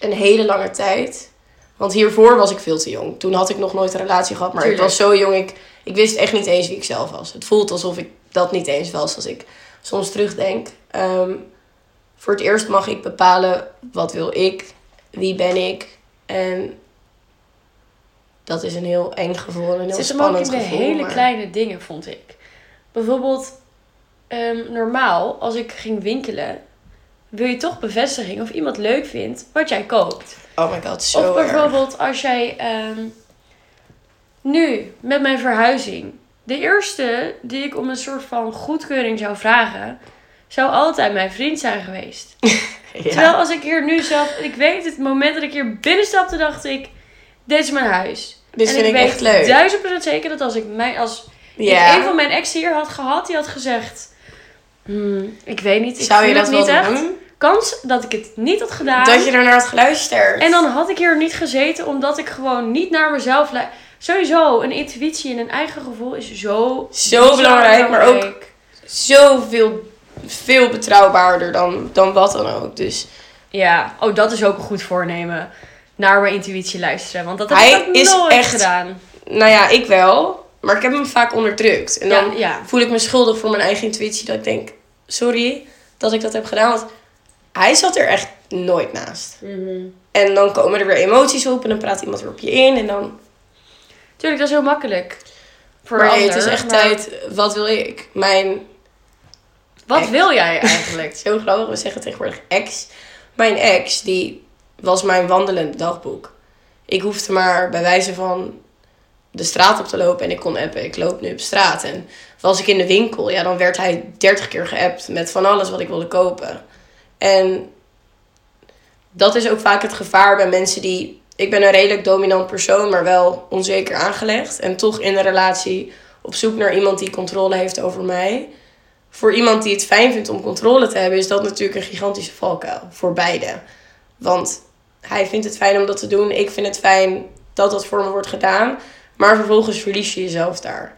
een 0.00 0.12
hele 0.12 0.44
lange 0.44 0.70
tijd. 0.70 1.32
Want 1.76 1.92
hiervoor 1.92 2.36
was 2.36 2.50
ik 2.50 2.58
veel 2.58 2.78
te 2.78 2.90
jong. 2.90 3.18
Toen 3.20 3.32
had 3.32 3.48
ik 3.48 3.58
nog 3.58 3.72
nooit 3.72 3.94
een 3.94 4.00
relatie 4.00 4.36
gehad, 4.36 4.52
maar 4.52 4.62
Tuurlijk. 4.62 4.82
ik 4.82 4.88
was 4.88 4.98
zo 4.98 5.16
jong. 5.16 5.34
Ik, 5.34 5.54
ik 5.84 5.94
wist 5.94 6.16
echt 6.16 6.32
niet 6.32 6.46
eens 6.46 6.68
wie 6.68 6.76
ik 6.76 6.84
zelf 6.84 7.10
was. 7.10 7.32
Het 7.32 7.44
voelt 7.44 7.70
alsof 7.70 7.98
ik 7.98 8.08
dat 8.32 8.52
niet 8.52 8.66
eens 8.66 8.90
was 8.90 9.16
als 9.16 9.26
ik 9.26 9.44
soms 9.82 10.10
terugdenk. 10.10 10.68
Ehm, 10.90 11.32
voor 12.16 12.32
het 12.32 12.42
eerst 12.42 12.68
mag 12.68 12.86
ik 12.86 13.02
bepalen 13.02 13.68
wat 13.92 14.12
wil 14.12 14.36
ik, 14.36 14.64
wie 15.10 15.34
ben 15.34 15.56
ik. 15.56 15.98
En 16.26 16.78
dat 18.44 18.62
is 18.62 18.74
een 18.74 18.84
heel 18.84 19.12
eng 19.14 19.34
gevoel 19.34 19.72
en 19.72 19.78
heel 19.80 19.86
Het 19.86 19.96
zit 20.06 20.08
hem 20.08 20.20
ook 20.20 20.36
in 20.36 20.44
spannend 20.44 20.50
de 20.50 20.70
gevoel. 20.70 20.86
hele 20.86 21.02
maar- 21.02 21.12
kleine 21.12 21.50
dingen, 21.50 21.80
vond 21.80 22.06
ik. 22.06 22.36
Bijvoorbeeld, 22.92 23.52
ehm, 24.28 24.72
normaal, 24.72 25.36
als 25.40 25.54
ik 25.54 25.72
ging 25.72 26.02
winkelen, 26.02 26.62
wil 27.28 27.46
je 27.46 27.56
toch 27.56 27.78
bevestiging 27.80 28.40
of 28.40 28.50
iemand 28.50 28.76
leuk 28.76 29.06
vindt 29.06 29.46
wat 29.52 29.68
jij 29.68 29.82
koopt. 29.82 30.36
Oh 30.56 30.70
my 30.72 30.80
god, 30.84 31.02
zo 31.02 31.18
of 31.30 31.36
erg. 31.36 31.50
bijvoorbeeld 31.50 31.98
als 31.98 32.20
jij 32.20 32.56
ehm, 32.56 33.00
nu 34.40 34.94
met 35.00 35.20
mijn 35.22 35.38
verhuizing, 35.38 36.12
de 36.44 36.58
eerste 36.58 37.34
die 37.42 37.64
ik 37.64 37.76
om 37.76 37.88
een 37.88 37.96
soort 37.96 38.22
van 38.22 38.52
goedkeuring 38.52 39.18
zou 39.18 39.36
vragen, 39.36 39.98
zou 40.48 40.70
altijd 40.70 41.12
mijn 41.12 41.32
vriend 41.32 41.58
zijn 41.60 41.82
geweest. 41.82 42.36
Ja. 42.96 43.02
Terwijl 43.02 43.34
als 43.34 43.50
ik 43.50 43.62
hier 43.62 43.84
nu 43.84 44.02
zelf, 44.02 44.38
ik 44.38 44.54
weet 44.54 44.84
het 44.84 44.98
moment 44.98 45.34
dat 45.34 45.42
ik 45.42 45.52
hier 45.52 45.78
binnenstapte, 45.80 46.36
dacht 46.36 46.64
ik, 46.64 46.88
dit 47.44 47.58
is 47.58 47.70
mijn 47.70 47.86
huis. 47.86 48.42
Dit 48.50 48.68
en 48.68 48.74
vind 48.74 48.86
ik 48.86 48.92
weet 48.92 49.04
echt 49.04 49.20
leuk. 49.20 49.46
duizend 49.46 49.80
procent 49.82 50.02
zeker 50.02 50.30
dat 50.30 50.40
als 50.40 50.54
ik 50.54 50.64
mij 50.66 50.98
als 50.98 51.24
Ja. 51.56 51.90
ik 51.90 51.96
een 51.98 52.04
van 52.04 52.16
mijn 52.16 52.30
ex 52.30 52.52
hier 52.52 52.72
had 52.72 52.88
gehad, 52.88 53.26
die 53.26 53.36
had 53.36 53.46
gezegd, 53.46 54.13
hmm, 54.84 55.36
ik 55.44 55.60
weet 55.60 55.82
niet, 55.82 55.98
ik 55.98 56.04
Zou 56.04 56.24
je 56.26 56.34
dat 56.34 56.50
niet 56.50 56.66
echt. 56.68 56.88
doen? 56.88 57.16
Kans 57.38 57.76
dat 57.82 58.04
ik 58.04 58.12
het 58.12 58.30
niet 58.36 58.60
had 58.60 58.70
gedaan. 58.70 59.04
Dat 59.04 59.24
je 59.24 59.30
ernaar 59.30 59.52
had 59.52 59.64
geluisterd. 59.64 60.40
En 60.40 60.50
dan 60.50 60.64
had 60.64 60.88
ik 60.88 60.98
hier 60.98 61.16
niet 61.16 61.32
gezeten 61.34 61.86
omdat 61.86 62.18
ik 62.18 62.28
gewoon 62.28 62.70
niet 62.70 62.90
naar 62.90 63.10
mezelf 63.12 63.50
lu- 63.52 63.58
Sowieso, 63.98 64.60
een 64.60 64.72
intuïtie 64.72 65.32
en 65.32 65.38
een 65.38 65.50
eigen 65.50 65.82
gevoel 65.82 66.14
is 66.14 66.32
zo... 66.34 66.88
Zo 66.92 67.36
belangrijk, 67.36 67.88
maar 67.90 68.06
ook- 68.06 68.42
zoveel 68.84 69.92
veel 70.26 70.68
betrouwbaarder 70.68 71.52
dan, 71.52 71.90
dan 71.92 72.12
wat 72.12 72.32
dan 72.32 72.46
ook. 72.46 72.76
Dus 72.76 73.06
Ja, 73.50 73.94
oh, 74.00 74.14
dat 74.14 74.32
is 74.32 74.44
ook 74.44 74.56
een 74.56 74.62
goed 74.64 74.82
voornemen. 74.82 75.50
Naar 75.96 76.20
mijn 76.20 76.34
intuïtie 76.34 76.80
luisteren. 76.80 77.24
Want 77.26 77.38
dat 77.38 77.48
heb 77.48 77.58
Hij 77.58 77.70
ik 77.80 77.88
ook 77.88 77.94
is 77.94 78.12
nooit 78.12 78.32
echt- 78.32 78.50
gedaan. 78.50 79.00
nou 79.30 79.50
ja, 79.50 79.68
ik 79.68 79.86
wel. 79.86 80.43
Maar 80.64 80.76
ik 80.76 80.82
heb 80.82 80.92
hem 80.92 81.06
vaak 81.06 81.34
onderdrukt. 81.34 81.98
En 81.98 82.08
dan 82.08 82.30
ja, 82.30 82.38
ja. 82.38 82.60
voel 82.66 82.80
ik 82.80 82.90
me 82.90 82.98
schuldig 82.98 83.38
voor 83.38 83.50
mijn 83.50 83.62
eigen 83.62 83.84
intuïtie. 83.86 84.26
Dat 84.26 84.36
ik 84.36 84.44
denk, 84.44 84.72
sorry 85.06 85.66
dat 85.96 86.12
ik 86.12 86.20
dat 86.20 86.32
heb 86.32 86.44
gedaan. 86.44 86.70
Want 86.70 86.86
hij 87.52 87.74
zat 87.74 87.96
er 87.96 88.06
echt 88.06 88.28
nooit 88.48 88.92
naast. 88.92 89.38
En 90.10 90.34
dan 90.34 90.52
komen 90.52 90.80
er 90.80 90.86
weer 90.86 90.96
emoties 90.96 91.46
op. 91.46 91.62
En 91.62 91.68
dan 91.68 91.78
praat 91.78 92.00
iemand 92.02 92.20
weer 92.20 92.30
op 92.30 92.38
je 92.38 92.50
in. 92.50 92.76
En 92.76 92.86
dan... 92.86 93.18
Tuurlijk, 94.16 94.40
dat 94.40 94.50
is 94.50 94.54
heel 94.54 94.64
makkelijk. 94.64 95.16
Voor 95.84 95.98
Maar 95.98 96.20
het 96.20 96.34
is 96.34 96.46
echt 96.46 96.70
maar 96.70 96.80
tijd. 96.80 97.10
Wat 97.30 97.54
wil 97.54 97.66
ik? 97.66 98.08
Mijn... 98.12 98.66
Wat 99.86 100.08
wil 100.08 100.32
jij 100.32 100.60
eigenlijk? 100.68 101.16
Zo 101.16 101.38
grappig, 101.38 101.68
we 101.68 101.76
zeggen 101.76 102.00
tegenwoordig 102.00 102.40
ex. 102.48 102.86
Mijn 103.34 103.56
ex, 103.56 104.02
die 104.02 104.46
was 104.80 105.02
mijn 105.02 105.26
wandelend 105.26 105.78
dagboek. 105.78 106.32
Ik 106.84 107.00
hoefde 107.02 107.32
maar 107.32 107.70
bij 107.70 107.82
wijze 107.82 108.14
van 108.14 108.62
de 109.34 109.44
straat 109.44 109.80
op 109.80 109.86
te 109.86 109.96
lopen 109.96 110.24
en 110.24 110.30
ik 110.30 110.40
kon 110.40 110.56
appen. 110.56 110.84
Ik 110.84 110.96
loop 110.96 111.20
nu 111.20 111.32
op 111.32 111.40
straat. 111.40 111.84
En 111.84 112.08
was 112.40 112.60
ik 112.60 112.66
in 112.66 112.78
de 112.78 112.86
winkel, 112.86 113.30
ja, 113.30 113.42
dan 113.42 113.56
werd 113.56 113.76
hij 113.76 114.04
30 114.18 114.48
keer 114.48 114.66
geappt 114.66 115.08
met 115.08 115.30
van 115.30 115.46
alles 115.46 115.70
wat 115.70 115.80
ik 115.80 115.88
wilde 115.88 116.06
kopen. 116.06 116.64
En 117.18 117.70
dat 119.10 119.34
is 119.34 119.48
ook 119.48 119.60
vaak 119.60 119.82
het 119.82 119.92
gevaar 119.92 120.36
bij 120.36 120.48
mensen 120.48 120.82
die. 120.82 121.22
Ik 121.36 121.50
ben 121.50 121.62
een 121.62 121.70
redelijk 121.70 122.04
dominant 122.04 122.46
persoon, 122.46 122.90
maar 122.90 123.04
wel 123.04 123.46
onzeker 123.50 123.94
aangelegd. 123.94 124.60
En 124.60 124.76
toch 124.76 125.00
in 125.00 125.16
een 125.16 125.22
relatie 125.22 125.92
op 126.22 126.34
zoek 126.34 126.56
naar 126.56 126.74
iemand 126.74 126.98
die 126.98 127.10
controle 127.10 127.56
heeft 127.56 127.80
over 127.80 128.02
mij. 128.02 128.48
Voor 129.10 129.34
iemand 129.34 129.62
die 129.62 129.72
het 129.72 129.84
fijn 129.84 130.12
vindt 130.12 130.28
om 130.28 130.42
controle 130.42 130.86
te 130.86 130.98
hebben, 130.98 131.18
is 131.18 131.28
dat 131.28 131.42
natuurlijk 131.42 131.78
een 131.78 131.90
gigantische 131.90 132.32
valkuil. 132.32 132.80
Voor 132.90 133.12
beide. 133.12 133.60
Want 134.16 134.62
hij 135.00 135.26
vindt 135.26 135.44
het 135.44 135.56
fijn 135.56 135.80
om 135.80 135.86
dat 135.86 135.96
te 135.96 136.06
doen. 136.06 136.30
Ik 136.30 136.50
vind 136.50 136.66
het 136.66 136.78
fijn 136.78 137.26
dat 137.54 137.70
dat 137.70 137.86
voor 137.86 138.02
me 138.02 138.10
wordt 138.10 138.26
gedaan. 138.26 138.78
Maar 139.16 139.36
vervolgens 139.36 139.80
verlies 139.80 140.14
je 140.14 140.22
jezelf 140.22 140.60
daar 140.60 140.96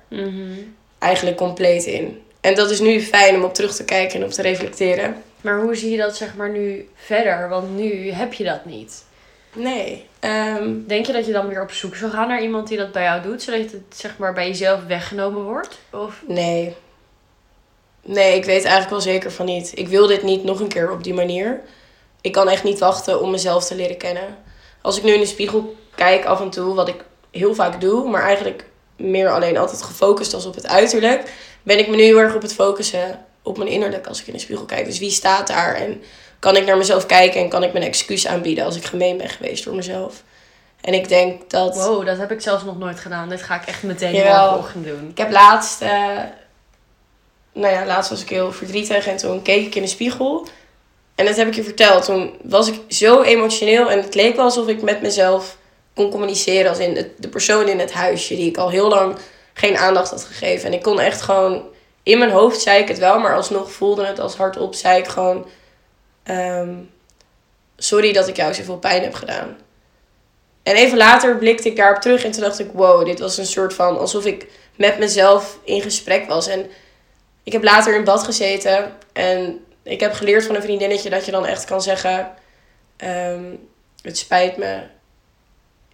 eigenlijk 0.99 1.37
compleet 1.37 1.85
in. 1.85 2.23
En 2.41 2.55
dat 2.55 2.71
is 2.71 2.81
nu 2.81 3.01
fijn 3.01 3.35
om 3.37 3.45
op 3.45 3.55
terug 3.55 3.75
te 3.75 3.85
kijken 3.85 4.21
en 4.21 4.25
op 4.27 4.33
te 4.33 4.43
reflecteren. 4.43 5.23
Maar 5.41 5.61
hoe 5.61 5.75
zie 5.75 5.91
je 5.91 5.97
dat 5.97 6.17
zeg 6.17 6.35
maar 6.37 6.51
nu 6.51 6.89
verder? 6.95 7.49
Want 7.49 7.77
nu 7.77 8.11
heb 8.11 8.33
je 8.33 8.45
dat 8.45 8.65
niet. 8.65 9.05
Nee. 9.53 10.07
ehm, 10.21 10.73
Denk 10.87 11.07
je 11.07 11.13
dat 11.13 11.27
je 11.27 11.33
dan 11.33 11.49
weer 11.49 11.63
op 11.63 11.71
zoek 11.71 11.97
zou 11.97 12.11
gaan 12.11 12.29
naar 12.29 12.43
iemand 12.43 12.69
die 12.69 12.79
dat 12.79 12.93
bij 12.93 13.03
jou 13.03 13.23
doet, 13.23 13.43
zodat 13.43 13.61
het 13.71 13.83
zeg 13.97 14.19
maar 14.19 14.33
bij 14.33 14.47
jezelf 14.47 14.81
weggenomen 14.87 15.43
wordt? 15.45 15.79
Of 15.93 16.23
nee. 16.29 16.75
Nee, 18.03 18.35
ik 18.37 18.45
weet 18.45 18.63
eigenlijk 18.63 18.91
wel 18.91 19.01
zeker 19.01 19.33
van 19.33 19.47
niet. 19.47 19.73
Ik 19.75 19.89
wil 19.89 20.07
dit 20.07 20.23
niet 20.23 20.45
nog 20.45 20.61
een 20.61 20.69
keer 20.69 20.91
op 20.91 21.05
die 21.05 21.15
manier. 21.15 21.61
Ik 22.21 22.33
kan 22.33 22.49
echt 22.49 22.65
niet 22.65 22.79
wachten 22.79 23.21
om 23.21 23.31
mezelf 23.31 23.65
te 23.65 23.75
leren 23.75 23.97
kennen. 23.97 24.37
Als 24.83 24.97
ik 24.97 25.03
nu 25.03 25.13
in 25.13 25.21
de 25.21 25.27
spiegel 25.27 25.77
kijk 25.95 26.25
af 26.25 26.41
en 26.41 26.51
toe, 26.51 26.75
wat 26.75 26.89
ik 26.89 27.05
heel 27.37 27.55
vaak 27.55 27.81
doe, 27.81 28.09
maar 28.09 28.23
eigenlijk 28.23 28.65
meer 28.97 29.31
alleen 29.31 29.57
altijd 29.57 29.83
gefocust 29.83 30.35
als 30.35 30.47
op 30.47 30.55
het 30.55 30.67
uiterlijk, 30.67 31.33
ben 31.63 31.79
ik 31.79 31.89
me 31.89 31.97
nu 31.97 32.03
heel 32.03 32.19
erg 32.19 32.35
op 32.35 32.43
het 32.43 32.55
focussen 32.55 33.25
op 33.43 33.59
mijn 33.59 33.71
innerlijk 33.71 34.07
als 34.07 34.21
ik 34.21 34.27
in 34.27 34.33
de 34.33 34.39
spiegel 34.39 34.65
kijk. 34.65 34.85
Dus 34.87 34.99
wie 34.99 35.11
staat 35.11 35.47
daar 35.47 35.75
en 35.75 36.03
kan 36.39 36.57
ik 36.57 36.67
naar 36.67 36.77
mezelf 36.77 37.07
kijken 37.07 37.41
en 37.41 37.49
kan 37.49 37.63
ik 37.63 37.73
mijn 37.73 37.85
excuus 37.85 38.27
aanbieden 38.27 38.65
als 38.65 38.77
ik 38.77 38.85
gemeen 38.85 39.17
ben 39.17 39.29
geweest 39.29 39.65
voor 39.65 39.75
mezelf. 39.75 40.23
En 40.81 40.95
ik 40.95 41.09
denk 41.09 41.51
dat... 41.51 41.77
wow, 41.77 42.07
dat 42.07 42.19
heb 42.19 42.31
ik 42.31 42.41
zelfs 42.41 42.65
nog 42.65 42.79
nooit 42.79 43.01
gedaan. 43.01 43.29
Dit 43.29 43.43
ga 43.43 43.55
ik 43.55 43.67
echt 43.67 43.83
meteen 43.83 44.13
morgenochtend 44.13 44.85
doen. 44.85 45.09
Ik 45.11 45.19
heb 45.19 45.31
laatst, 45.31 45.81
eh, 45.81 46.19
nou 47.53 47.75
ja, 47.75 47.87
laatst 47.87 48.11
was 48.11 48.23
ik 48.23 48.29
heel 48.29 48.53
verdrietig 48.53 49.07
en 49.07 49.17
toen 49.17 49.43
keek 49.43 49.67
ik 49.67 49.75
in 49.75 49.83
de 49.83 49.89
spiegel. 49.89 50.47
En 51.15 51.25
dat 51.27 51.37
heb 51.37 51.47
ik 51.47 51.55
je 51.55 51.63
verteld. 51.63 52.05
Toen 52.05 52.35
was 52.43 52.69
ik 52.69 52.81
zo 52.89 53.23
emotioneel 53.23 53.91
en 53.91 54.03
het 54.03 54.15
leek 54.15 54.37
wel 54.37 54.45
alsof 54.45 54.69
ik 54.69 54.83
met 54.83 55.03
mezelf 55.03 55.57
kon 55.97 56.11
communiceren. 56.11 56.71
Als 56.71 56.79
in 56.79 57.13
de, 57.19 57.29
persoon 57.29 57.69
in 57.69 57.79
het 57.79 57.93
huisje 57.93 58.37
die 58.37 58.49
ik 58.49 58.57
al 58.57 58.71
heel 58.71 58.89
lang 58.89 59.17
geen 59.53 59.77
aandacht 59.77 60.11
had 60.11 60.25
gegeven. 60.25 60.67
En 60.67 60.73
ik 60.73 60.83
kon 60.83 61.01
echt 61.01 61.23
gewoon, 61.23 61.63
in 62.03 62.19
mijn 62.19 62.31
hoofd 62.31 62.61
zei 62.61 62.83
ik 62.83 62.89
het 62.89 62.99
wel, 62.99 63.19
maar 63.19 63.35
alsnog 63.35 63.73
voelde 63.73 64.05
het 64.05 64.19
als 64.19 64.37
hardop. 64.37 64.75
Zei 64.75 64.99
ik 64.99 65.07
gewoon, 65.07 65.47
ehm, 66.23 66.75
sorry 67.77 68.13
dat 68.13 68.29
ik 68.29 68.37
jou 68.37 68.55
zoveel 68.55 68.79
pijn 68.79 69.03
heb 69.03 69.15
gedaan. 69.15 69.57
En 70.63 70.75
even 70.75 70.97
later 70.99 71.37
blikte 71.37 71.69
ik 71.69 71.77
daarop 71.77 72.01
terug 72.01 72.25
en 72.25 72.31
toen 72.31 72.43
dacht 72.43 72.59
ik, 72.59 72.71
wow, 72.73 73.05
dit 73.05 73.19
was 73.19 73.39
een 73.39 73.47
soort 73.47 73.75
van 73.75 73.99
alsof 73.99 74.25
ik 74.25 74.47
met 74.77 74.99
mezelf 74.99 75.59
in 75.65 75.83
gesprek 75.83 76.29
was. 76.29 76.47
En 76.47 76.71
ik 77.43 77.53
heb 77.53 77.63
later 77.63 77.95
in 77.95 78.05
bad 78.05 78.23
gezeten 78.23 78.93
en 79.13 79.65
ik 79.83 80.01
heb 80.01 80.13
geleerd 80.13 80.45
van 80.45 80.55
een 80.55 80.63
vriendinnetje 80.63 81.11
dat 81.11 81.25
je 81.25 81.31
dan 81.31 81.47
echt 81.47 81.65
kan 81.65 81.83
zeggen: 81.83 82.33
ehm, 82.97 83.45
Het 84.03 84.19
spijt 84.19 84.57
me, 84.57 84.81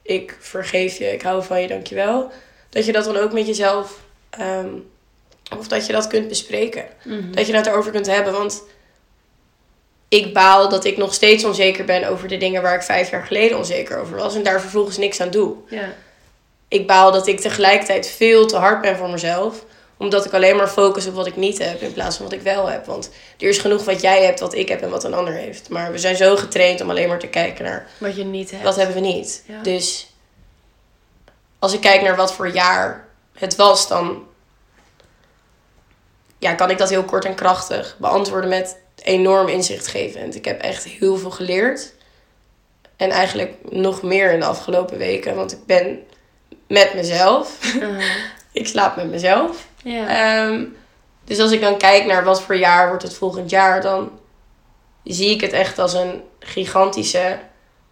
ik 0.03 0.37
vergeef 0.41 0.99
je, 0.99 1.13
ik 1.13 1.23
hou 1.23 1.45
van 1.45 1.61
je, 1.61 1.69
dankjewel. 1.69 2.31
Dat 2.69 2.87
je 2.87 2.93
dat 2.93 3.05
dan 3.05 3.17
ook 3.17 3.33
met 3.33 3.47
jezelf, 3.47 4.01
ehm, 4.31 4.75
of 5.59 5.69
dat 5.69 5.87
je 5.87 5.93
dat 5.93 6.07
kunt 6.07 6.29
bespreken. 6.29 6.85
Dat 7.31 7.47
je 7.47 7.57
het 7.57 7.67
erover 7.67 7.93
kunt 7.93 8.07
hebben, 8.07 8.33
want 8.33 8.63
ik 10.09 10.33
baal 10.33 10.69
dat 10.69 10.85
ik 10.85 10.97
nog 10.97 11.15
steeds 11.15 11.45
onzeker 11.45 11.85
ben 11.85 12.09
over 12.09 12.29
de 12.29 12.37
dingen 12.37 12.63
waar 12.63 12.75
ik 12.75 12.83
vijf 12.83 13.11
jaar 13.11 13.27
geleden 13.27 13.59
onzeker 13.59 13.99
over 13.99 14.17
was 14.17 14.35
en 14.35 14.43
daar 14.43 14.61
vervolgens 14.61 14.97
niks 14.97 15.21
aan 15.21 15.31
doe. 15.31 15.57
Ja. 15.69 15.95
Ik 16.69 16.87
baal 16.87 17.13
dat 17.13 17.27
ik 17.27 17.41
tegelijkertijd 17.41 18.07
veel 18.07 18.47
te 18.47 18.57
hard 18.57 18.81
ben 18.81 18.97
voor 18.97 19.11
mezelf. 19.11 19.65
Omdat 20.03 20.25
ik 20.25 20.33
alleen 20.33 20.57
maar 20.57 20.69
focus 20.69 21.07
op 21.07 21.15
wat 21.15 21.27
ik 21.27 21.37
niet 21.37 21.59
heb 21.59 21.81
in 21.81 21.93
plaats 21.93 22.17
van 22.17 22.25
wat 22.25 22.35
ik 22.35 22.43
wel 22.43 22.67
heb. 22.67 22.87
Want 22.87 23.11
er 23.39 23.49
is 23.49 23.59
genoeg 23.59 23.85
wat 23.85 24.01
jij 24.01 24.25
hebt, 24.25 24.41
wat 24.41 24.55
ik 24.55 24.69
heb 24.69 24.83
en 24.83 24.91
wat 24.91 25.05
een 25.05 25.15
ander 25.15 25.35
heeft. 25.35 25.69
Maar 25.69 25.93
we 25.93 25.99
zijn 25.99 26.17
zo 26.17 26.37
getraind 26.37 26.81
om 26.81 26.91
alleen 26.91 27.09
maar 27.09 27.19
te 27.19 27.27
kijken 27.27 27.65
naar 27.65 27.89
Wat 27.99 28.17
je 28.17 28.25
niet 28.25 28.51
hebt. 28.51 28.63
wat 28.63 28.77
hebben 28.77 28.95
we 28.95 29.01
niet. 29.01 29.43
Ja. 29.47 29.63
Dus 29.63 30.11
als 31.59 31.73
ik 31.73 31.81
kijk 31.81 32.03
naar 32.03 32.17
wat 32.17 32.33
voor 32.33 32.49
jaar 32.49 33.09
het 33.39 33.57
was, 33.57 33.89
dan 33.89 34.27
ja, 36.39 36.55
kan 36.55 36.71
ik 36.71 36.79
dat 36.79 36.91
heel 36.91 37.05
kort 37.05 37.25
en 37.25 37.35
krachtig 37.35 37.97
beantwoorden 37.99 38.51
met 38.51 38.77
enorm 39.03 39.49
inzichtgevend. 39.49 40.35
Ik 40.35 40.45
heb 40.45 40.61
echt 40.61 40.85
heel 40.85 41.17
veel 41.17 41.31
geleerd. 41.31 41.93
En 42.97 43.11
eigenlijk 43.11 43.55
nog 43.71 44.03
meer 44.03 44.33
in 44.33 44.41
de 44.41 44.47
afgelopen 44.47 44.99
weken. 44.99 45.35
Want 45.35 45.53
ik 45.53 45.67
ben 45.67 46.03
met 46.69 46.95
mezelf. 46.95 47.59
Uh-huh. 47.81 48.05
ik 48.53 48.67
slaap 48.67 48.97
met 48.97 49.11
mezelf. 49.11 49.67
Ja. 49.83 50.07
Ehm, 50.07 50.65
dus 51.25 51.39
als 51.39 51.53
ik 51.53 51.61
dan 51.61 51.79
kijk 51.79 52.05
naar 52.05 52.25
wat 52.25 52.43
voor 52.43 52.57
jaar 52.57 52.89
wordt 52.89 53.03
het 53.03 53.15
volgend 53.15 53.51
jaar, 53.51 53.81
dan 53.81 54.11
zie 55.05 55.31
ik 55.31 55.41
het 55.41 55.53
echt 55.53 55.79
als 55.79 55.95
een 55.95 56.23
gigantische 56.39 57.39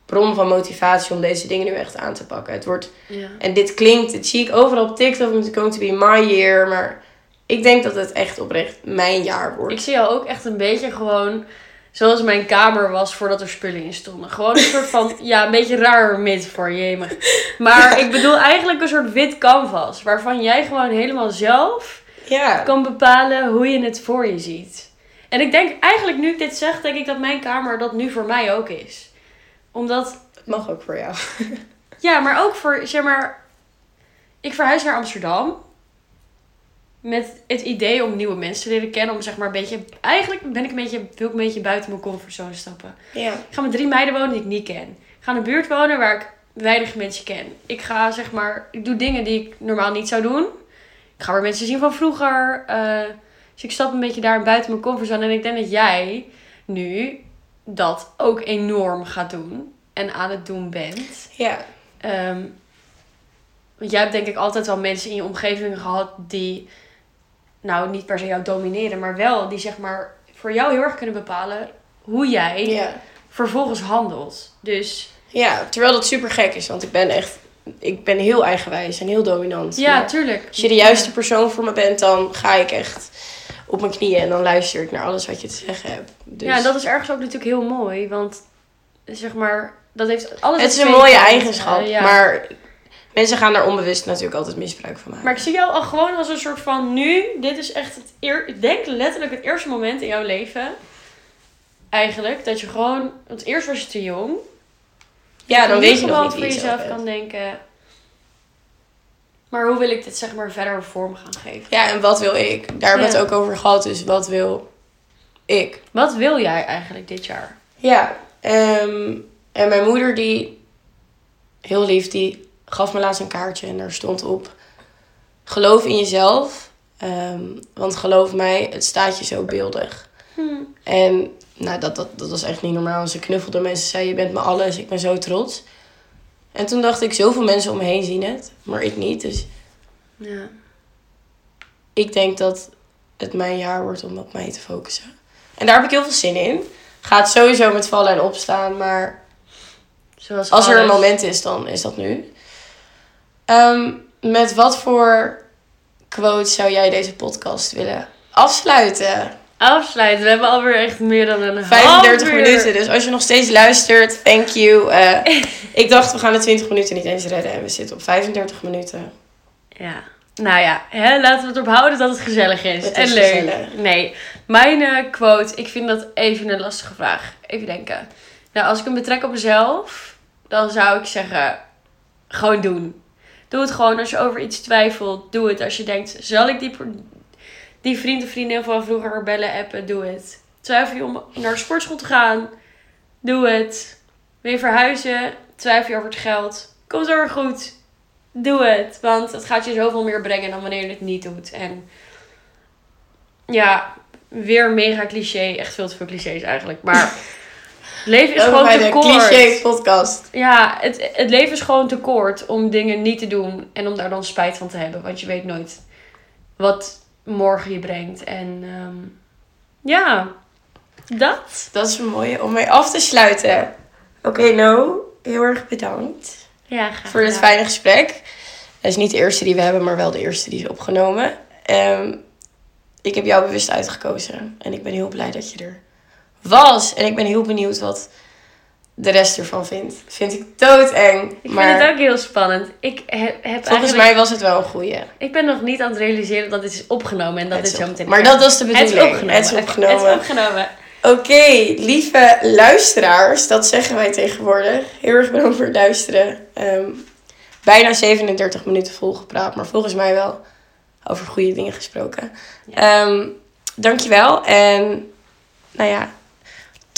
bron 0.07 0.35
van 0.35 0.49
motivatie 0.49 1.15
om 1.15 1.21
deze 1.21 1.47
dingen 1.47 1.67
nu 1.67 1.73
echt 1.73 1.97
aan 1.97 2.15
te 2.15 2.27
pakken. 2.27 2.53
Het 2.53 2.65
wordt, 2.65 2.91
ja. 3.07 3.29
en 3.39 3.55
dit 3.55 3.75
klinkt, 3.75 4.13
het 4.13 4.27
zie 4.27 4.47
ik 4.47 4.55
overal 4.55 4.89
op 4.89 4.97
TikTok, 4.97 5.35
it's 5.35 5.49
going 5.53 5.73
to 5.73 5.79
be 5.79 5.93
my 5.93 6.35
year, 6.35 6.69
maar 6.69 7.03
ik 7.47 7.63
denk 7.63 7.83
dat 7.83 7.95
het 7.95 8.13
echt 8.13 8.39
oprecht 8.41 8.79
mijn 8.85 9.23
jaar 9.23 9.57
wordt. 9.57 9.73
Ik 9.73 9.81
zie 9.81 9.93
jou 9.93 10.09
ook 10.09 10.25
echt 10.25 10.45
een 10.45 10.57
beetje 10.57 10.91
gewoon 10.91 11.45
zoals 11.91 12.23
mijn 12.23 12.47
kamer 12.47 12.91
was 12.91 13.15
voordat 13.15 13.41
er 13.41 13.49
spullen 13.49 13.83
in 13.83 13.93
stonden. 13.93 14.31
Gewoon 14.31 14.57
een 14.57 14.63
soort 14.63 14.87
van, 14.87 15.17
ja, 15.21 15.45
een 15.45 15.51
beetje 15.51 15.77
raar 15.77 16.19
mid 16.19 16.47
voor 16.47 16.71
je. 16.71 16.97
Maar 17.59 17.99
ik 17.99 18.11
bedoel 18.11 18.37
eigenlijk 18.37 18.81
een 18.81 18.89
soort 18.89 19.13
wit 19.13 19.39
canvas. 19.39 20.03
Waarvan 20.03 20.43
jij 20.43 20.65
gewoon 20.65 20.91
helemaal 20.91 21.31
zelf 21.31 22.03
ja, 22.25 22.57
kan 22.57 22.83
bepalen 22.83 23.49
hoe 23.49 23.69
je 23.69 23.85
het 23.85 24.01
voor 24.01 24.27
je 24.27 24.39
ziet. 24.39 24.91
En 25.29 25.41
ik 25.41 25.51
denk 25.51 25.83
eigenlijk, 25.83 26.19
nu 26.19 26.29
ik 26.29 26.39
dit 26.39 26.57
zeg, 26.57 26.81
denk 26.81 26.97
ik 26.97 27.07
dat 27.07 27.19
mijn 27.19 27.41
kamer 27.41 27.79
dat 27.79 27.93
nu 27.93 28.11
voor 28.11 28.25
mij 28.25 28.55
ook 28.55 28.69
is. 28.69 29.11
Omdat, 29.73 30.21
het 30.35 30.47
mag 30.47 30.71
ook 30.71 30.83
voor 30.83 30.99
jou. 30.99 31.15
ja, 31.99 32.21
maar 32.21 32.45
ook 32.45 32.55
voor, 32.55 32.81
zeg 32.85 33.03
maar, 33.03 33.45
ik 34.41 34.55
verhuis 34.55 34.85
naar 34.85 34.97
Amsterdam. 34.97 35.57
Met 37.01 37.43
het 37.47 37.61
idee 37.61 38.05
om 38.05 38.17
nieuwe 38.17 38.35
mensen 38.35 38.63
te 38.65 38.69
leren 38.71 38.91
kennen. 38.91 39.15
Om 39.15 39.23
zeg 39.23 39.37
maar 39.37 39.47
een 39.47 39.53
beetje, 39.53 39.79
eigenlijk 40.01 40.53
ben 40.53 40.65
ik 40.65 40.71
een 40.71 40.77
beetje, 40.77 41.01
wil 41.17 41.27
ik 41.27 41.33
een 41.33 41.39
beetje 41.39 41.61
buiten 41.61 41.91
mijn 41.91 42.03
comfortzone 42.03 42.55
stappen. 42.55 42.95
Ja, 43.13 43.33
Ik 43.33 43.39
ga 43.51 43.61
met 43.63 43.73
drie 43.73 43.87
meiden 43.87 44.15
wonen 44.15 44.31
die 44.31 44.41
ik 44.41 44.47
niet 44.47 44.65
ken. 44.67 44.89
Ik 44.99 45.17
ga 45.21 45.31
in 45.31 45.37
een 45.39 45.43
buurt 45.45 45.69
wonen 45.69 45.99
waar 45.99 46.15
ik 46.17 46.33
weinig 46.53 46.95
mensen 46.95 47.25
ken. 47.25 47.47
Ik 47.67 47.81
ga 47.81 48.11
zeg 48.11 48.33
maar, 48.33 48.69
ik 48.71 48.85
doe 48.85 48.97
dingen 48.97 49.25
die 49.25 49.41
ik 49.47 49.55
normaal 49.59 49.93
niet 49.93 50.09
zou 50.09 50.23
doen. 50.23 50.45
Ik 51.17 51.25
ga 51.27 51.33
weer 51.33 51.43
mensen 51.43 51.67
zien 51.67 51.79
van 51.79 51.95
vroeger. 51.95 52.65
eh, 52.67 53.03
dus 53.55 53.63
ik 53.65 53.71
stap 53.73 53.93
een 53.93 54.01
beetje 54.01 54.21
daar 54.21 54.43
buiten 54.43 54.71
mijn 54.71 54.83
comfortzone. 54.83 55.25
En 55.25 55.31
ik 55.31 55.43
denk 55.43 55.57
dat 55.59 55.71
jij 55.71 56.27
nu 56.65 57.19
dat 57.65 58.13
ook 58.17 58.41
enorm 58.45 59.05
gaat 59.05 59.31
doen. 59.31 59.75
En 59.93 60.13
aan 60.15 60.31
het 60.31 60.47
doen 60.47 60.71
bent. 60.71 61.29
ja, 61.33 61.59
Ehm, 62.01 62.41
want 63.79 63.91
jij 63.91 64.01
hebt 64.01 64.13
denk 64.13 64.27
ik 64.27 64.37
altijd 64.37 64.67
wel 64.67 64.79
mensen 64.79 65.11
in 65.11 65.17
je 65.17 65.25
omgeving 65.25 65.81
gehad 65.81 66.11
die, 66.17 66.69
nou 67.61 67.91
niet 67.91 68.07
per 68.07 68.19
se 68.19 68.27
jou 68.27 68.43
domineren, 68.43 68.99
maar 68.99 69.17
wel 69.17 69.49
die 69.49 69.59
zeg 69.59 69.79
maar 69.79 70.15
voor 70.35 70.53
jou 70.53 70.73
heel 70.73 70.83
erg 70.83 70.95
kunnen 70.95 71.15
bepalen 71.15 71.71
hoe 72.01 72.29
jij 72.29 72.67
ja. 72.67 73.01
vervolgens 73.29 73.81
handelt. 73.81 74.55
Dus 74.61 75.13
Ja, 75.27 75.67
terwijl 75.71 75.93
dat 75.93 76.07
super 76.07 76.31
gek 76.31 76.55
is, 76.55 76.69
want 76.69 76.83
ik 76.83 76.93
ben 76.93 77.09
echt, 77.09 77.39
ik 77.79 78.05
ben 78.05 78.19
heel 78.19 78.45
eigenwijs 78.45 79.01
en 79.01 79.07
heel 79.07 79.23
dominant. 79.23 79.77
ja, 79.77 79.99
Maar 79.99 80.09
tuurlijk. 80.09 80.45
Als 80.49 80.57
je 80.57 80.69
de 80.69 80.75
juiste 80.75 81.11
persoon 81.11 81.51
voor 81.51 81.65
me 81.65 81.73
bent, 81.73 81.99
dan 81.99 82.35
ga 82.35 82.55
ik 82.55 82.71
echt 82.71 83.11
op 83.67 83.81
mijn 83.81 83.93
knieën 83.93 84.21
en 84.21 84.29
dan 84.29 84.43
luister 84.43 84.83
ik 84.83 84.91
naar 84.91 85.05
alles 85.05 85.27
wat 85.27 85.41
je 85.41 85.49
te 85.49 85.55
zeggen 85.55 85.93
hebt. 85.93 86.13
Dus 86.25 86.49
Ja, 86.49 86.57
en 86.57 86.63
dat 86.63 86.75
is 86.75 86.85
ergens 86.85 87.11
ook 87.11 87.19
natuurlijk 87.19 87.45
heel 87.45 87.63
mooi, 87.63 88.09
want 88.09 88.43
zeg 89.05 89.35
maar, 89.35 89.75
dat 89.93 90.09
heeft 90.09 90.41
alles. 90.41 90.63
het 90.63 90.73
is 90.73 90.79
een 90.79 90.91
mooie 90.91 91.17
eigenschap, 91.17 91.87
ja. 91.87 92.03
maar 92.03 92.47
mensen 93.15 93.37
gaan 93.37 93.53
daar 93.53 93.67
onbewust 93.67 94.07
natuurlijk 94.07 94.35
altijd 94.35 94.57
misbruik 94.57 94.99
van 94.99 95.11
maken. 95.11 95.25
Maar 95.25 95.35
ik 95.37 95.43
zie 95.43 95.53
jou 95.53 95.73
al 95.73 95.83
gewoon 95.83 96.17
als 96.17 96.29
een 96.29 96.39
soort 96.39 96.61
van 96.61 96.93
nu. 96.93 97.25
Dit 97.41 97.59
is 97.59 97.73
echt 97.73 97.95
het 97.95 98.05
eer, 98.21 98.49
ik 98.49 98.61
denk 98.61 98.87
letterlijk 98.87 99.31
het 99.33 99.43
eerste 99.45 99.69
moment 99.69 100.01
in 100.03 100.09
jouw 100.09 100.23
leven. 100.23 100.75
Eigenlijk. 101.89 102.45
Dat 102.45 102.61
je 102.61 102.67
gewoon. 102.67 103.13
Want 103.27 103.45
eerst 103.45 103.67
was 103.67 103.81
je 103.81 103.87
te 103.87 104.03
jong. 104.03 104.33
ja, 105.47 105.67
dan 105.67 105.79
weet 105.81 106.01
je 106.01 106.07
nog 106.07 106.23
niet 106.23 106.33
voor 106.33 106.41
jezelf 106.41 106.81
zelf 106.81 106.89
kan 106.89 107.05
denken. 107.05 107.59
Maar 109.49 109.67
hoe 109.67 109.79
wil 109.79 109.91
ik 109.91 110.05
dit 110.05 110.17
zeg 110.17 110.35
maar 110.35 110.53
verder 110.53 110.85
vorm 110.85 111.15
gaan 111.15 111.35
geven? 111.43 111.67
Ja, 111.71 111.89
en 111.89 112.01
wat 112.01 112.21
wil 112.21 112.35
ik? 112.35 112.81
Daar 112.81 112.89
hebben 112.91 113.09
we 113.09 113.13
Ja. 113.15 113.19
het 113.23 113.33
ook 113.33 113.41
over 113.41 113.57
gehad, 113.57 113.83
dus 113.83 114.05
wat 114.05 114.29
wil 114.29 114.73
ik? 115.47 115.81
Wat 115.91 116.15
wil 116.15 116.41
jij 116.41 116.65
eigenlijk 116.65 117.09
dit 117.09 117.27
jaar? 117.27 117.57
Ja, 117.77 118.17
ehm, 118.41 119.17
en 119.53 119.69
mijn 119.69 119.85
moeder 119.85 120.15
die, 120.15 120.65
heel 121.61 121.85
lief, 121.87 122.09
die 122.09 122.50
gaf 122.71 122.93
me 122.93 123.01
laatst 123.01 123.21
een 123.21 123.29
kaartje 123.29 123.67
en 123.67 123.79
daar 123.79 123.93
stond 123.93 124.23
op: 124.23 124.55
geloof 125.45 125.85
in 125.85 125.97
jezelf. 125.97 126.71
Ehm, 126.97 127.45
want 127.75 127.97
geloof 127.97 128.33
mij, 128.33 128.69
het 128.73 128.85
staat 128.85 129.19
je 129.19 129.25
zo 129.25 129.43
beeldig. 129.43 130.09
Hm. 130.35 130.43
En 130.83 131.37
nou, 131.55 131.81
dat, 131.81 131.97
dat, 131.97 132.19
dat 132.19 132.31
was 132.31 132.43
echt 132.43 132.63
niet 132.63 132.73
normaal. 132.73 133.07
Ze 133.07 133.19
knuffelden 133.19 133.63
mensen, 133.63 133.89
zei 133.89 134.09
je 134.09 134.15
bent 134.15 134.33
me 134.33 134.39
alles, 134.39 134.77
ik 134.77 134.89
ben 134.89 134.99
zo 134.99 135.19
trots. 135.19 135.63
En 136.53 136.67
toen 136.67 136.81
dacht 136.81 137.01
ik, 137.01 137.13
zoveel 137.13 137.43
mensen 137.43 137.71
om 137.71 137.77
me 137.77 137.85
heen 137.85 138.05
zien 138.05 138.25
het, 138.25 138.53
maar 138.63 138.83
ik 138.83 138.97
niet. 138.97 139.21
Dus 139.21 139.47
Ja. 140.17 140.49
ik 141.93 142.13
denk 142.13 142.39
dat 142.39 142.71
het 143.17 143.33
mijn 143.33 143.59
jaar 143.59 143.83
wordt 143.83 144.05
om 144.05 144.19
op 144.19 144.33
mij 144.33 144.53
te 144.53 144.61
focussen. 144.61 145.19
En 145.55 145.67
daar 145.67 145.75
heb 145.75 145.85
ik 145.85 145.91
heel 145.91 146.03
veel 146.03 146.13
zin 146.13 146.37
in. 146.37 146.61
Gaat 147.01 147.31
sowieso 147.31 147.73
met 147.73 147.87
vallen 147.89 148.13
en 148.13 148.21
opstaan, 148.21 148.77
maar 148.77 149.25
Zoals 150.17 150.51
als 150.51 150.69
er 150.69 150.79
een 150.81 150.87
moment 150.87 151.23
is, 151.23 151.43
dan 151.43 151.69
is 151.69 151.83
dat 151.83 151.97
nu. 151.97 152.33
Ehm, 153.51 153.93
met 154.21 154.55
wat 154.55 154.79
voor 154.79 155.43
quotes 156.09 156.55
zou 156.55 156.71
jij 156.71 156.91
deze 156.91 157.15
podcast 157.15 157.73
willen 157.73 158.09
afsluiten? 158.31 159.39
Afsluiten. 159.57 160.23
We 160.23 160.29
hebben 160.29 160.49
alweer 160.49 160.75
echt 160.75 160.99
meer 160.99 161.27
dan 161.27 161.43
een 161.43 161.65
35 161.65 161.83
half 161.83 162.23
uur. 162.23 162.43
minuten, 162.43 162.73
dus 162.73 162.89
als 162.89 163.05
je 163.05 163.11
nog 163.11 163.23
steeds 163.23 163.51
luistert, 163.51 164.25
thank 164.25 164.49
you. 164.49 164.91
Eh, 164.91 165.43
ik 165.83 165.91
dacht, 165.91 166.13
we 166.13 166.19
gaan 166.19 166.33
de 166.33 166.39
20 166.39 166.69
minuten 166.69 166.95
niet 166.95 167.05
eens 167.05 167.27
redden 167.27 167.53
en 167.53 167.63
we 167.63 167.69
zitten 167.69 167.97
op 167.97 168.03
35 168.03 168.63
minuten. 168.63 169.13
Ja. 169.69 170.03
Nou 170.35 170.61
ja, 170.61 170.83
hè, 170.91 171.21
laten 171.21 171.41
we 171.41 171.47
het 171.47 171.57
erop 171.57 171.75
houden 171.75 171.99
dat 171.99 172.11
het 172.11 172.21
gezellig 172.21 172.65
is. 172.65 172.85
Het 172.85 172.95
en 172.95 173.03
is 173.03 173.13
leuk. 173.13 173.25
gezellig. 173.25 173.75
Nee, 173.75 174.15
mijn 174.47 174.83
eh, 174.83 175.11
quote, 175.11 175.55
ik 175.55 175.69
vind 175.69 175.89
dat 175.89 176.07
even 176.15 176.49
een 176.49 176.61
lastige 176.61 176.95
vraag. 176.95 177.33
Even 177.47 177.67
denken. 177.67 178.09
Nou, 178.53 178.67
als 178.67 178.79
ik 178.79 178.85
hem 178.85 178.95
betrek 178.95 179.25
op 179.25 179.31
mezelf, 179.31 180.17
dan 180.49 180.71
zou 180.71 180.99
ik 180.99 181.07
zeggen, 181.07 181.59
gewoon 182.29 182.61
doen. 182.61 183.00
Doe 183.51 183.61
het 183.61 183.71
gewoon 183.71 183.99
als 183.99 184.11
je 184.11 184.19
over 184.19 184.41
iets 184.41 184.61
twijfelt. 184.61 185.33
Doe 185.33 185.49
het 185.49 185.61
als 185.61 185.77
je 185.77 185.83
denkt, 185.83 186.17
zal 186.21 186.49
ik 186.49 186.59
die, 186.59 186.77
die 187.81 187.99
vriend 187.99 188.23
of 188.23 188.31
vriendin 188.31 188.65
van 188.65 188.85
vroeger 188.85 189.23
bellen, 189.23 189.53
appen? 189.53 189.87
Doe 189.87 190.05
het. 190.05 190.41
Twijfel 190.61 190.97
je 190.97 191.05
om 191.05 191.23
naar 191.35 191.59
sportschool 191.59 191.97
te 191.97 192.05
gaan? 192.05 192.49
Doe 193.21 193.49
het. 193.49 194.01
Wil 194.41 194.53
je 194.53 194.59
verhuizen? 194.59 195.33
Twijfel 195.57 195.91
je 195.91 195.97
over 195.97 196.11
het 196.11 196.19
geld? 196.19 196.75
Komt 196.87 197.07
weer 197.07 197.31
goed. 197.31 197.75
Doe 198.33 198.65
het. 198.65 198.99
Want 199.01 199.33
het 199.33 199.45
gaat 199.45 199.65
je 199.65 199.75
zoveel 199.75 200.05
meer 200.05 200.21
brengen 200.21 200.51
dan 200.51 200.61
wanneer 200.61 200.83
je 200.83 200.89
het 200.89 201.01
niet 201.01 201.23
doet. 201.23 201.51
En 201.51 201.89
ja, 203.47 203.95
weer 204.29 204.71
mega 204.71 205.07
cliché. 205.07 205.55
Echt 205.55 205.75
veel 205.75 205.89
te 205.89 205.97
veel 205.97 206.07
clichés 206.07 206.43
eigenlijk. 206.43 206.83
Maar 206.83 207.13
leven 208.05 208.35
is 208.35 208.43
gewoon 208.43 208.69
te 208.69 208.89
kort. 208.93 209.07
cliché 209.07 209.61
podcast. 209.63 210.29
Ja, 210.33 210.77
het, 210.81 211.11
het 211.13 211.31
leven 211.31 211.53
is 211.53 211.61
gewoon 211.61 211.89
te 211.89 211.99
kort 211.99 212.47
om 212.47 212.71
dingen 212.71 213.03
niet 213.03 213.19
te 213.19 213.27
doen. 213.27 213.71
En 213.73 213.87
om 213.87 213.97
daar 213.97 214.11
dan 214.11 214.25
spijt 214.25 214.59
van 214.59 214.69
te 214.69 214.77
hebben. 214.77 215.03
Want 215.03 215.21
je 215.21 215.27
weet 215.27 215.45
nooit 215.45 215.81
wat 216.57 217.01
morgen 217.25 217.73
je 217.73 217.79
brengt. 217.79 218.25
En 218.25 218.61
ehm, 218.63 218.97
ja, 219.81 220.29
dat. 221.07 221.69
Dat 221.73 221.89
is 221.89 221.99
een 221.99 222.09
mooie 222.09 222.43
om 222.43 222.53
mee 222.53 222.71
af 222.71 222.91
te 222.91 223.01
sluiten. 223.01 223.75
Oké, 224.23 224.53
No, 224.53 224.97
heel 225.23 225.43
erg 225.43 225.69
bedankt 225.69 226.49
Ja, 226.67 226.91
graag 226.91 227.11
voor 227.11 227.21
dit 227.21 227.39
fijne 227.39 227.65
gesprek. 227.65 228.09
Het 228.81 228.91
is 228.91 228.97
niet 228.97 229.11
de 229.11 229.17
eerste 229.17 229.45
die 229.45 229.55
we 229.55 229.61
hebben, 229.61 229.85
maar 229.85 229.97
wel 229.97 230.11
de 230.11 230.21
eerste 230.21 230.51
die 230.51 230.61
is 230.61 230.69
opgenomen. 230.69 231.39
Ehm, 231.63 232.15
ik 233.03 233.15
heb 233.15 233.25
jou 233.25 233.45
bewust 233.45 233.71
uitgekozen 233.71 234.57
en 234.59 234.73
ik 234.73 234.83
ben 234.83 234.93
heel 234.93 235.09
blij 235.09 235.31
dat 235.31 235.53
je 235.53 235.65
er 235.65 235.81
was. 236.43 236.95
En 236.95 237.07
ik 237.07 237.15
ben 237.15 237.27
heel 237.27 237.43
benieuwd 237.43 237.79
wat 237.79 238.09
de 238.95 239.11
rest 239.11 239.39
ervan 239.39 239.67
vindt. 239.67 239.95
Vind 240.07 240.33
ik 240.33 240.59
doodeng. 240.59 241.37
Ik 241.43 241.51
maar 241.51 241.67
vind 241.67 241.81
het 241.81 241.91
ook 241.91 241.99
heel 241.99 242.19
spannend. 242.19 242.69
Ik 242.81 243.03
heb, 243.07 243.21
heb 243.21 243.43
volgens 243.43 243.69
eigenlijk... 243.69 243.97
mij 243.97 244.15
was 244.15 244.31
het 244.31 244.41
wel 244.41 244.59
een 244.59 244.65
goeie. 244.65 245.03
Ik 245.19 245.33
ben 245.33 245.45
nog 245.45 245.63
niet 245.63 245.81
aan 245.81 245.91
het 245.91 245.99
realiseren 245.99 246.51
dat 246.51 246.63
dit 246.63 246.73
is 246.73 246.87
opgenomen. 246.87 247.43
En 247.43 247.49
dat 247.49 247.59
Het 247.59 247.67
dit 247.67 247.77
zo 247.77 247.87
meteen... 247.87 248.09
Maar 248.09 248.23
dat 248.23 248.39
was 248.39 248.59
de 248.59 248.65
Het 248.67 248.75
is 248.75 248.81
bedoeling. 248.81 249.11
opgenomen. 249.13 249.35
Het 249.35 249.45
is 249.45 249.53
opgenomen. 249.53 249.97
Het 249.97 250.07
is 250.07 250.15
opgenomen. 250.15 250.69
Oké, 251.03 251.75
lieve 251.77 252.39
luisteraars, 252.43 253.47
dat 253.47 253.67
zeggen 253.67 253.95
wij 253.97 254.13
tegenwoordig. 254.13 254.85
Heel 255.01 255.15
erg 255.15 255.31
bedankt 255.31 255.57
voor 255.57 255.65
het 255.65 255.75
luisteren. 255.75 256.47
Ehm, 256.55 256.85
bijna 257.65 257.93
37 257.93 258.65
minuten 258.65 258.93
volgepraat, 258.93 259.57
maar 259.57 259.67
volgens 259.67 259.95
mij 259.95 260.15
wel 260.15 260.41
over 261.05 261.27
goede 261.27 261.53
dingen 261.53 261.73
gesproken. 261.73 262.33
Ehm, 262.75 263.27
dankjewel 263.75 264.45
en 264.45 265.13
nou 265.71 265.91
ja, 265.91 266.11